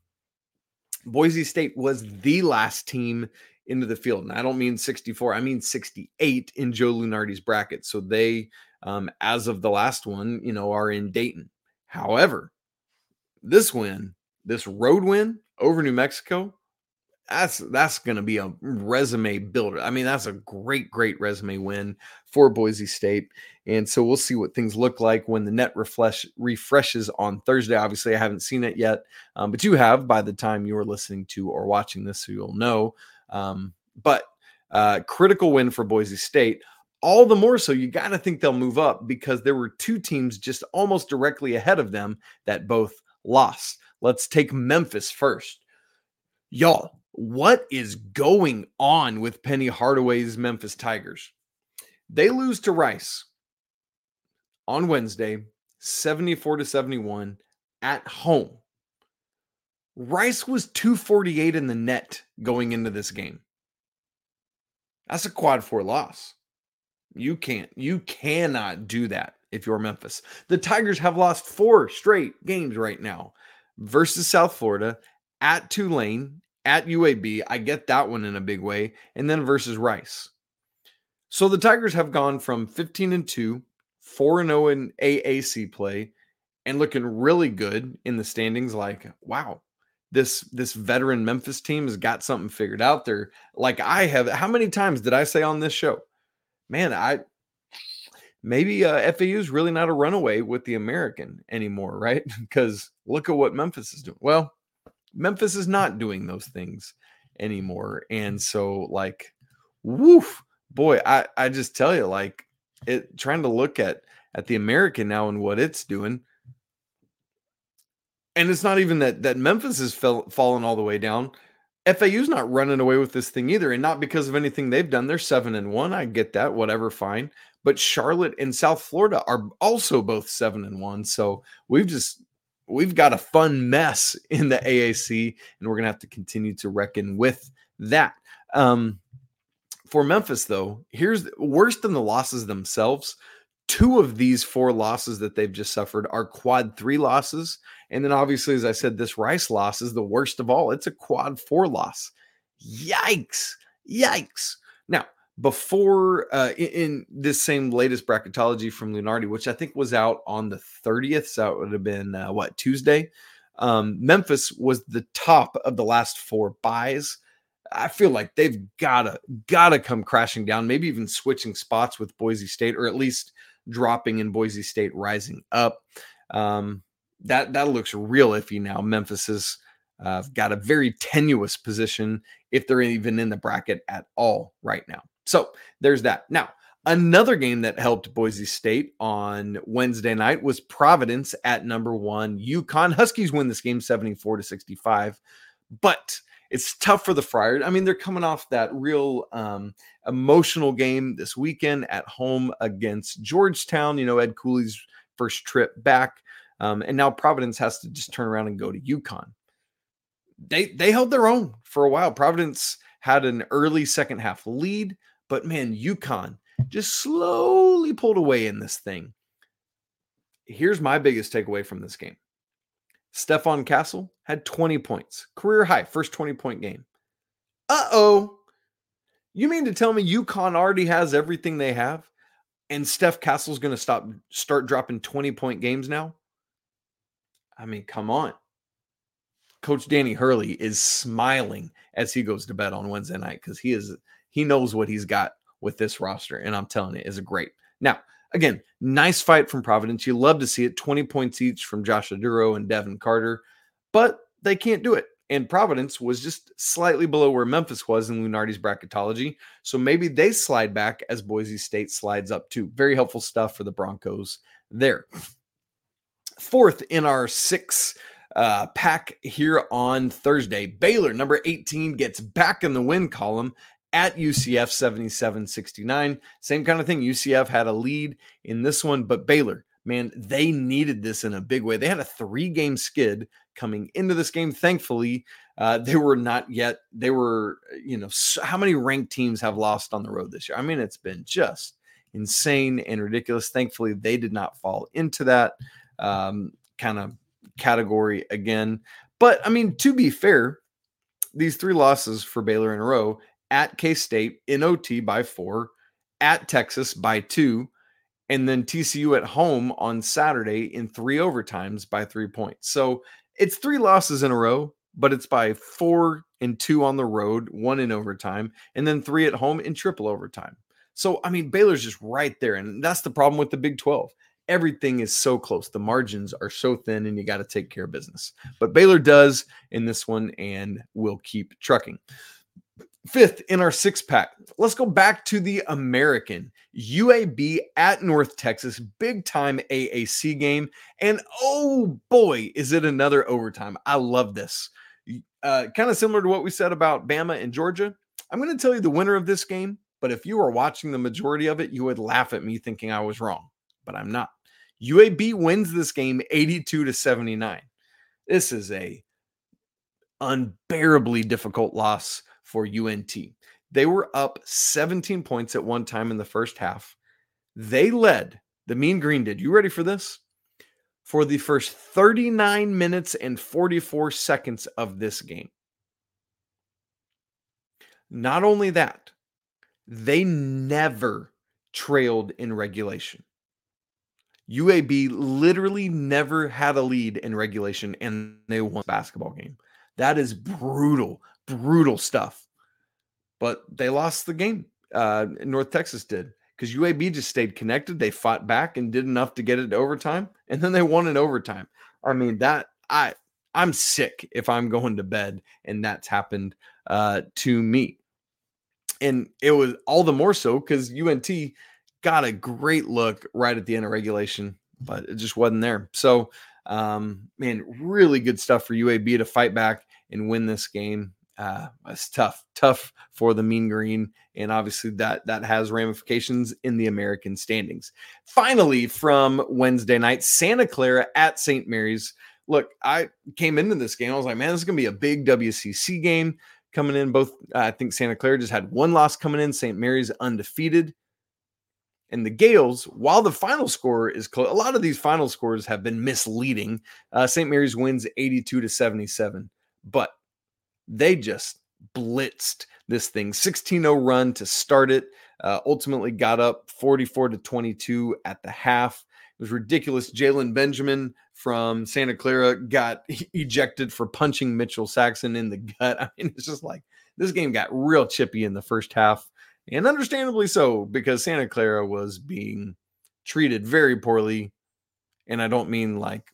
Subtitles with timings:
[1.05, 3.29] Boise State was the last team
[3.65, 4.23] into the field.
[4.23, 7.85] And I don't mean 64, I mean 68 in Joe Lunardi's bracket.
[7.85, 8.49] So they
[8.83, 11.49] um, as of the last one, you know, are in Dayton.
[11.87, 12.51] However,
[13.43, 14.13] this win,
[14.45, 16.53] this road win over New Mexico,
[17.29, 19.79] that's that's going to be a resume builder.
[19.79, 23.29] I mean, that's a great, great resume win for Boise State,
[23.67, 27.75] and so we'll see what things look like when the net refresh refreshes on Thursday.
[27.75, 29.03] Obviously, I haven't seen it yet,
[29.35, 32.31] um, but you have by the time you are listening to or watching this, so
[32.31, 32.95] you'll know.
[33.29, 34.23] Um, but
[34.71, 36.63] uh, critical win for Boise State
[37.01, 39.99] all the more so you got to think they'll move up because there were two
[39.99, 43.79] teams just almost directly ahead of them that both lost.
[44.01, 45.59] Let's take Memphis first.
[46.49, 51.31] Y'all, what is going on with Penny Hardaway's Memphis Tigers?
[52.09, 53.25] They lose to Rice
[54.67, 55.43] on Wednesday,
[55.79, 57.37] 74 to 71
[57.81, 58.51] at home.
[59.95, 63.41] Rice was 248 in the net going into this game.
[65.07, 66.35] That's a quad four loss.
[67.19, 67.69] You can't.
[67.75, 70.21] You cannot do that if you're Memphis.
[70.47, 73.33] The Tigers have lost four straight games right now
[73.77, 74.97] versus South Florida,
[75.41, 77.41] at Tulane, at UAB.
[77.47, 80.29] I get that one in a big way, and then versus Rice.
[81.29, 83.61] So the Tigers have gone from 15 and 2,
[84.01, 86.11] 4 and 0 in AAC play,
[86.65, 88.73] and looking really good in the standings.
[88.73, 89.61] Like, wow,
[90.11, 93.31] this this veteran Memphis team has got something figured out there.
[93.55, 94.27] Like I have.
[94.27, 95.99] How many times did I say on this show?
[96.69, 97.19] Man, I
[98.43, 102.23] maybe uh, FAU is really not a runaway with the American anymore, right?
[102.39, 104.17] because look at what Memphis is doing.
[104.19, 104.53] Well,
[105.13, 106.93] Memphis is not doing those things
[107.39, 109.33] anymore, and so like,
[109.83, 112.45] woof, boy, I I just tell you, like,
[112.87, 114.01] it trying to look at
[114.35, 116.21] at the American now and what it's doing.
[118.35, 121.31] And it's not even that that Memphis has fell, fallen all the way down.
[121.85, 125.07] FAU's not running away with this thing either, and not because of anything they've done.
[125.07, 125.93] They're seven and one.
[125.93, 127.31] I get that, whatever, fine.
[127.63, 131.03] But Charlotte and South Florida are also both seven and one.
[131.03, 132.21] So we've just
[132.67, 136.69] we've got a fun mess in the AAC, and we're gonna have to continue to
[136.69, 138.13] reckon with that.
[138.53, 138.99] Um,
[139.87, 143.15] for Memphis, though, here's worse than the losses themselves.
[143.69, 147.59] Two of these four losses that they've just suffered are quad three losses.
[147.91, 150.71] And then, obviously, as I said, this Rice loss is the worst of all.
[150.71, 152.11] It's a quad four loss.
[152.67, 153.51] Yikes.
[153.87, 154.55] Yikes.
[154.87, 155.05] Now,
[155.39, 160.21] before uh, in, in, this same latest bracketology from Lunardi, which I think was out
[160.25, 163.11] on the 30th, so it would have been uh, what Tuesday.
[163.59, 167.19] Um, Memphis was the top of the last four buys.
[167.71, 172.47] I feel like they've gotta gotta come crashing down, maybe even switching spots with Boise
[172.47, 173.33] State, or at least
[173.69, 175.79] dropping in Boise State, rising up.
[176.31, 176.83] Um,
[177.21, 178.81] that that looks real iffy now.
[178.81, 179.57] Memphis has
[180.03, 184.83] uh, got a very tenuous position if they're even in the bracket at all right
[184.87, 185.01] now.
[185.25, 185.51] So
[185.81, 186.29] there's that.
[186.29, 186.49] Now
[186.85, 192.39] another game that helped Boise State on Wednesday night was Providence at number one.
[192.39, 195.19] UConn Huskies win this game 74 to 65,
[195.81, 197.63] but it's tough for the Friars.
[197.63, 199.73] I mean, they're coming off that real um,
[200.07, 203.97] emotional game this weekend at home against Georgetown.
[203.97, 204.79] You know, Ed Cooley's
[205.15, 206.17] first trip back,
[206.59, 209.27] um, and now Providence has to just turn around and go to UConn.
[210.47, 212.11] They they held their own for a while.
[212.11, 218.59] Providence had an early second half lead, but man, UConn just slowly pulled away in
[218.59, 219.13] this thing.
[220.45, 222.17] Here's my biggest takeaway from this game.
[223.13, 226.85] Stephon Castle had 20 points, career high, first 20 point game.
[227.67, 228.37] Uh oh.
[229.33, 232.09] You mean to tell me UConn already has everything they have
[232.69, 236.13] and Steph Castle's going to stop start dropping 20 point games now?
[237.57, 238.33] I mean, come on.
[239.61, 243.73] Coach Danny Hurley is smiling as he goes to bed on Wednesday night because he
[243.73, 243.95] is
[244.29, 247.51] he knows what he's got with this roster, and I'm telling you, is a great.
[247.81, 247.99] Now,
[248.33, 250.07] again, nice fight from Providence.
[250.07, 250.77] You love to see it.
[250.77, 253.41] 20 points each from Josh Oduro and Devin Carter,
[253.91, 255.05] but they can't do it.
[255.31, 259.35] And Providence was just slightly below where Memphis was in Lunardi's bracketology.
[259.61, 262.71] So maybe they slide back as Boise State slides up too.
[262.73, 264.39] Very helpful stuff for the Broncos
[264.71, 265.05] there.
[266.39, 267.95] Fourth in our six
[268.35, 273.53] uh, pack here on Thursday, Baylor, number 18, gets back in the win column
[273.93, 276.19] at UCF 77 69.
[276.41, 277.01] Same kind of thing.
[277.01, 281.41] UCF had a lead in this one, but Baylor, man, they needed this in a
[281.41, 281.75] big way.
[281.75, 284.51] They had a three game skid coming into this game.
[284.51, 285.25] Thankfully,
[285.57, 289.57] uh, they were not yet, they were, you know, so, how many ranked teams have
[289.57, 290.57] lost on the road this year?
[290.57, 291.77] I mean, it's been just
[292.13, 293.49] insane and ridiculous.
[293.49, 295.53] Thankfully, they did not fall into that
[295.97, 297.17] um, kind of
[297.57, 298.79] category again.
[299.17, 300.59] But I mean, to be fair,
[301.33, 305.71] these three losses for Baylor in a row at K State in OT by four,
[306.21, 307.67] at Texas by two,
[308.29, 312.69] and then TCU at home on Saturday in three overtimes by three points.
[312.69, 313.03] So
[313.35, 317.49] it's three losses in a row, but it's by four and two on the road,
[317.51, 320.55] one in overtime, and then three at home in triple overtime.
[320.93, 322.55] So, I mean, Baylor's just right there.
[322.55, 324.11] And that's the problem with the Big 12.
[324.49, 325.69] Everything is so close.
[325.69, 328.33] The margins are so thin, and you got to take care of business.
[328.59, 331.99] But Baylor does in this one and will keep trucking.
[333.07, 338.79] Fifth in our six pack, let's go back to the American UAB at North Texas,
[338.79, 340.69] big time AAC game.
[340.99, 343.77] And oh boy, is it another overtime!
[343.85, 344.69] I love this.
[345.41, 347.95] Uh, kind of similar to what we said about Bama and Georgia.
[348.31, 350.91] I'm going to tell you the winner of this game, but if you were watching
[350.91, 353.47] the majority of it, you would laugh at me thinking I was wrong,
[353.85, 354.29] but I'm not.
[354.83, 357.61] UAB wins this game 82 to 79.
[358.27, 359.03] This is a
[360.21, 363.15] unbearably difficult loss for UNT.
[363.71, 366.95] They were up 17 points at one time in the first half.
[367.55, 369.39] They led, the Mean Green did.
[369.39, 370.19] You ready for this?
[371.03, 375.49] For the first 39 minutes and 44 seconds of this game.
[378.09, 379.11] Not only that,
[379.87, 381.31] they never
[381.71, 383.23] trailed in regulation.
[384.49, 389.57] UAB literally never had a lead in regulation and they won the basketball game.
[389.97, 392.45] That is brutal, brutal stuff.
[393.39, 394.65] But they lost the game.
[394.93, 397.99] Uh, North Texas did because UAB just stayed connected.
[397.99, 401.07] They fought back and did enough to get it to overtime, and then they won
[401.07, 401.67] in overtime.
[402.03, 403.13] I mean that I
[403.53, 406.55] I'm sick if I'm going to bed and that's happened
[406.87, 407.97] uh, to me.
[409.01, 411.29] And it was all the more so because UNT
[412.01, 415.89] got a great look right at the end of regulation, but it just wasn't there.
[415.93, 416.31] So,
[416.65, 421.13] um, man, really good stuff for UAB to fight back and win this game.
[421.39, 426.75] Uh, it's tough, tough for the Mean Green, and obviously that that has ramifications in
[426.75, 427.93] the American standings.
[428.25, 431.65] Finally, from Wednesday night, Santa Clara at St.
[431.65, 432.13] Mary's.
[432.49, 434.11] Look, I came into this game.
[434.11, 436.37] I was like, man, this is gonna be a big WCC game
[436.73, 437.13] coming in.
[437.13, 439.53] Both, uh, I think Santa Clara just had one loss coming in.
[439.53, 439.77] St.
[439.77, 440.93] Mary's undefeated.
[442.09, 445.65] And the Gaels, while the final score is close, a lot of these final scores
[445.67, 446.81] have been misleading.
[447.13, 447.49] Uh, St.
[447.49, 449.49] Mary's wins 82 to 77,
[449.85, 450.09] but
[450.89, 451.59] they just
[451.95, 453.31] blitzed this thing.
[453.31, 455.05] 16-0 run to start it
[455.43, 459.05] uh, ultimately got up 44 to 22 at the half.
[459.39, 460.11] It was ridiculous.
[460.11, 466.01] Jalen benjamin from santa clara got ejected for punching mitchell saxen in the gut.
[466.01, 466.83] I mean it's just like
[467.17, 469.29] this game got real chippy in the first half
[469.71, 472.75] and understandably so because santa clara was being
[473.23, 474.51] treated very poorly
[475.27, 476.25] and i don't mean like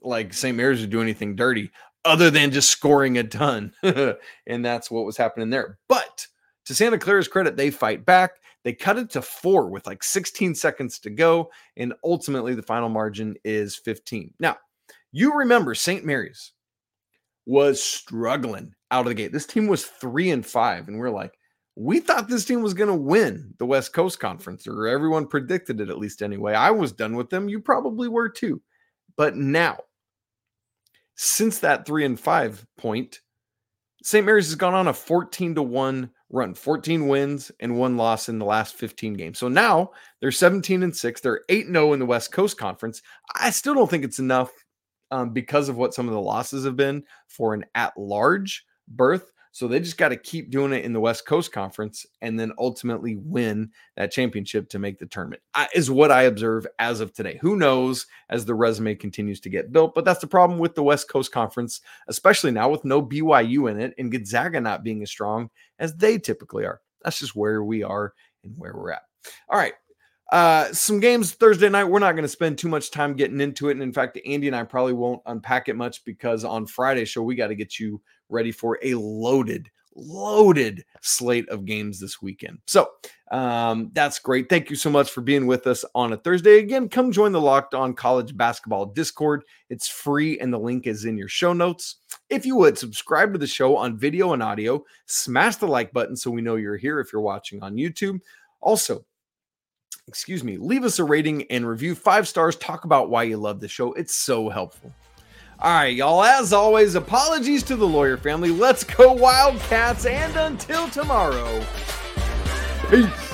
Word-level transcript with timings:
like 0.00 0.34
St. 0.34 0.56
Mary's 0.56 0.82
would 0.82 0.90
do 0.90 1.02
anything 1.02 1.34
dirty 1.34 1.70
other 2.04 2.30
than 2.30 2.50
just 2.50 2.70
scoring 2.70 3.18
a 3.18 3.24
ton. 3.24 3.72
and 3.82 4.64
that's 4.64 4.90
what 4.90 5.04
was 5.04 5.16
happening 5.16 5.50
there. 5.50 5.78
But 5.88 6.26
to 6.66 6.74
Santa 6.74 6.98
Clara's 6.98 7.28
credit, 7.28 7.56
they 7.56 7.70
fight 7.70 8.04
back. 8.04 8.32
They 8.64 8.72
cut 8.72 8.98
it 8.98 9.10
to 9.10 9.22
four 9.22 9.68
with 9.68 9.86
like 9.86 10.02
16 10.02 10.54
seconds 10.54 10.98
to 11.00 11.10
go. 11.10 11.50
And 11.76 11.92
ultimately, 12.02 12.54
the 12.54 12.62
final 12.62 12.88
margin 12.88 13.36
is 13.44 13.76
15. 13.76 14.32
Now, 14.40 14.56
you 15.12 15.36
remember 15.36 15.74
St. 15.74 16.04
Mary's 16.04 16.52
was 17.46 17.82
struggling 17.82 18.74
out 18.90 19.00
of 19.00 19.06
the 19.06 19.14
gate. 19.14 19.32
This 19.32 19.46
team 19.46 19.66
was 19.66 19.84
three 19.84 20.30
and 20.30 20.44
five. 20.44 20.88
And 20.88 20.98
we're 20.98 21.10
like, 21.10 21.38
we 21.76 22.00
thought 22.00 22.28
this 22.28 22.44
team 22.44 22.62
was 22.62 22.74
going 22.74 22.88
to 22.88 22.94
win 22.94 23.52
the 23.58 23.66
West 23.66 23.92
Coast 23.92 24.20
Conference, 24.20 24.66
or 24.66 24.86
everyone 24.86 25.26
predicted 25.26 25.80
it 25.80 25.90
at 25.90 25.98
least 25.98 26.22
anyway. 26.22 26.54
I 26.54 26.70
was 26.70 26.92
done 26.92 27.16
with 27.16 27.30
them. 27.30 27.48
You 27.48 27.60
probably 27.60 28.08
were 28.08 28.28
too. 28.28 28.62
But 29.16 29.36
now, 29.36 29.78
since 31.16 31.58
that 31.60 31.86
three 31.86 32.04
and 32.04 32.18
five 32.18 32.66
point, 32.76 33.20
St. 34.02 34.24
Mary's 34.26 34.48
has 34.48 34.54
gone 34.54 34.74
on 34.74 34.88
a 34.88 34.92
14 34.92 35.54
to 35.54 35.62
1 35.62 36.10
run, 36.30 36.54
14 36.54 37.08
wins 37.08 37.50
and 37.60 37.78
one 37.78 37.96
loss 37.96 38.28
in 38.28 38.38
the 38.38 38.44
last 38.44 38.74
15 38.74 39.14
games. 39.14 39.38
So 39.38 39.48
now 39.48 39.92
they're 40.20 40.30
17 40.30 40.82
and 40.82 40.94
6. 40.94 41.20
They're 41.20 41.40
8 41.48 41.66
0 41.68 41.92
in 41.94 42.00
the 42.00 42.06
West 42.06 42.32
Coast 42.32 42.58
Conference. 42.58 43.00
I 43.34 43.50
still 43.50 43.74
don't 43.74 43.88
think 43.88 44.04
it's 44.04 44.18
enough 44.18 44.50
um, 45.10 45.30
because 45.32 45.68
of 45.68 45.76
what 45.76 45.94
some 45.94 46.08
of 46.08 46.14
the 46.14 46.20
losses 46.20 46.64
have 46.64 46.76
been 46.76 47.04
for 47.28 47.54
an 47.54 47.64
at 47.74 47.96
large 47.96 48.64
berth. 48.88 49.30
So 49.54 49.68
they 49.68 49.78
just 49.78 49.98
got 49.98 50.08
to 50.08 50.16
keep 50.16 50.50
doing 50.50 50.72
it 50.72 50.84
in 50.84 50.92
the 50.92 50.98
West 50.98 51.26
Coast 51.26 51.52
Conference 51.52 52.04
and 52.20 52.36
then 52.36 52.50
ultimately 52.58 53.14
win 53.14 53.70
that 53.96 54.10
championship 54.10 54.68
to 54.70 54.80
make 54.80 54.98
the 54.98 55.06
tournament, 55.06 55.42
is 55.72 55.92
what 55.92 56.10
I 56.10 56.22
observe 56.22 56.66
as 56.80 56.98
of 56.98 57.12
today. 57.12 57.38
Who 57.40 57.54
knows 57.54 58.08
as 58.28 58.44
the 58.44 58.54
resume 58.56 58.96
continues 58.96 59.38
to 59.42 59.48
get 59.48 59.70
built? 59.70 59.94
But 59.94 60.04
that's 60.04 60.20
the 60.20 60.26
problem 60.26 60.58
with 60.58 60.74
the 60.74 60.82
West 60.82 61.08
Coast 61.08 61.30
Conference, 61.30 61.82
especially 62.08 62.50
now 62.50 62.68
with 62.68 62.84
no 62.84 63.00
BYU 63.00 63.70
in 63.70 63.78
it 63.78 63.94
and 63.96 64.10
Gonzaga 64.10 64.60
not 64.60 64.82
being 64.82 65.04
as 65.04 65.10
strong 65.10 65.50
as 65.78 65.94
they 65.94 66.18
typically 66.18 66.64
are. 66.64 66.80
That's 67.04 67.20
just 67.20 67.36
where 67.36 67.62
we 67.62 67.84
are 67.84 68.12
and 68.42 68.54
where 68.58 68.74
we're 68.74 68.90
at. 68.90 69.02
All 69.48 69.56
right. 69.56 69.74
Uh, 70.32 70.72
some 70.72 70.98
games 70.98 71.30
Thursday 71.30 71.68
night. 71.68 71.84
We're 71.84 72.00
not 72.00 72.12
going 72.12 72.24
to 72.24 72.28
spend 72.28 72.58
too 72.58 72.66
much 72.66 72.90
time 72.90 73.14
getting 73.14 73.40
into 73.40 73.68
it. 73.68 73.72
And 73.72 73.82
in 73.82 73.92
fact, 73.92 74.18
Andy 74.26 74.48
and 74.48 74.56
I 74.56 74.64
probably 74.64 74.94
won't 74.94 75.22
unpack 75.26 75.68
it 75.68 75.76
much 75.76 76.04
because 76.04 76.44
on 76.44 76.66
Friday 76.66 77.04
show, 77.04 77.22
we 77.22 77.36
got 77.36 77.48
to 77.48 77.54
get 77.54 77.78
you 77.78 78.00
ready 78.28 78.52
for 78.52 78.78
a 78.82 78.94
loaded, 78.94 79.70
loaded 79.94 80.84
slate 81.02 81.48
of 81.48 81.64
games 81.64 82.00
this 82.00 82.20
weekend. 82.20 82.58
So 82.66 82.88
um, 83.30 83.90
that's 83.92 84.18
great. 84.18 84.48
Thank 84.48 84.70
you 84.70 84.76
so 84.76 84.90
much 84.90 85.10
for 85.10 85.20
being 85.20 85.46
with 85.46 85.66
us 85.66 85.84
on 85.94 86.12
a 86.12 86.16
Thursday. 86.16 86.58
Again, 86.58 86.88
come 86.88 87.12
join 87.12 87.32
the 87.32 87.40
Locked 87.40 87.74
On 87.74 87.94
College 87.94 88.36
Basketball 88.36 88.86
Discord. 88.86 89.44
It's 89.70 89.88
free 89.88 90.38
and 90.38 90.52
the 90.52 90.58
link 90.58 90.86
is 90.86 91.04
in 91.04 91.16
your 91.16 91.28
show 91.28 91.52
notes. 91.52 91.96
If 92.30 92.46
you 92.46 92.56
would 92.56 92.78
subscribe 92.78 93.32
to 93.32 93.38
the 93.38 93.46
show 93.46 93.76
on 93.76 93.98
video 93.98 94.32
and 94.32 94.42
audio, 94.42 94.84
smash 95.06 95.56
the 95.56 95.66
like 95.66 95.92
button 95.92 96.16
so 96.16 96.30
we 96.30 96.42
know 96.42 96.56
you're 96.56 96.76
here 96.76 97.00
if 97.00 97.12
you're 97.12 97.22
watching 97.22 97.62
on 97.62 97.76
YouTube. 97.76 98.20
Also, 98.60 99.04
excuse 100.08 100.44
me, 100.44 100.56
leave 100.56 100.84
us 100.84 100.98
a 100.98 101.04
rating 101.04 101.44
and 101.50 101.66
review 101.66 101.94
five 101.94 102.28
stars. 102.28 102.56
Talk 102.56 102.84
about 102.84 103.10
why 103.10 103.24
you 103.24 103.36
love 103.36 103.60
the 103.60 103.68
show. 103.68 103.92
It's 103.94 104.14
so 104.14 104.48
helpful. 104.48 104.92
All 105.60 105.72
right, 105.72 105.94
y'all. 105.94 106.22
As 106.22 106.52
always, 106.52 106.94
apologies 106.94 107.62
to 107.64 107.76
the 107.76 107.86
Loyer 107.86 108.16
family. 108.16 108.50
Let's 108.50 108.84
go, 108.84 109.12
Wildcats. 109.12 110.04
And 110.04 110.36
until 110.36 110.88
tomorrow, 110.88 111.64
peace. 112.90 113.33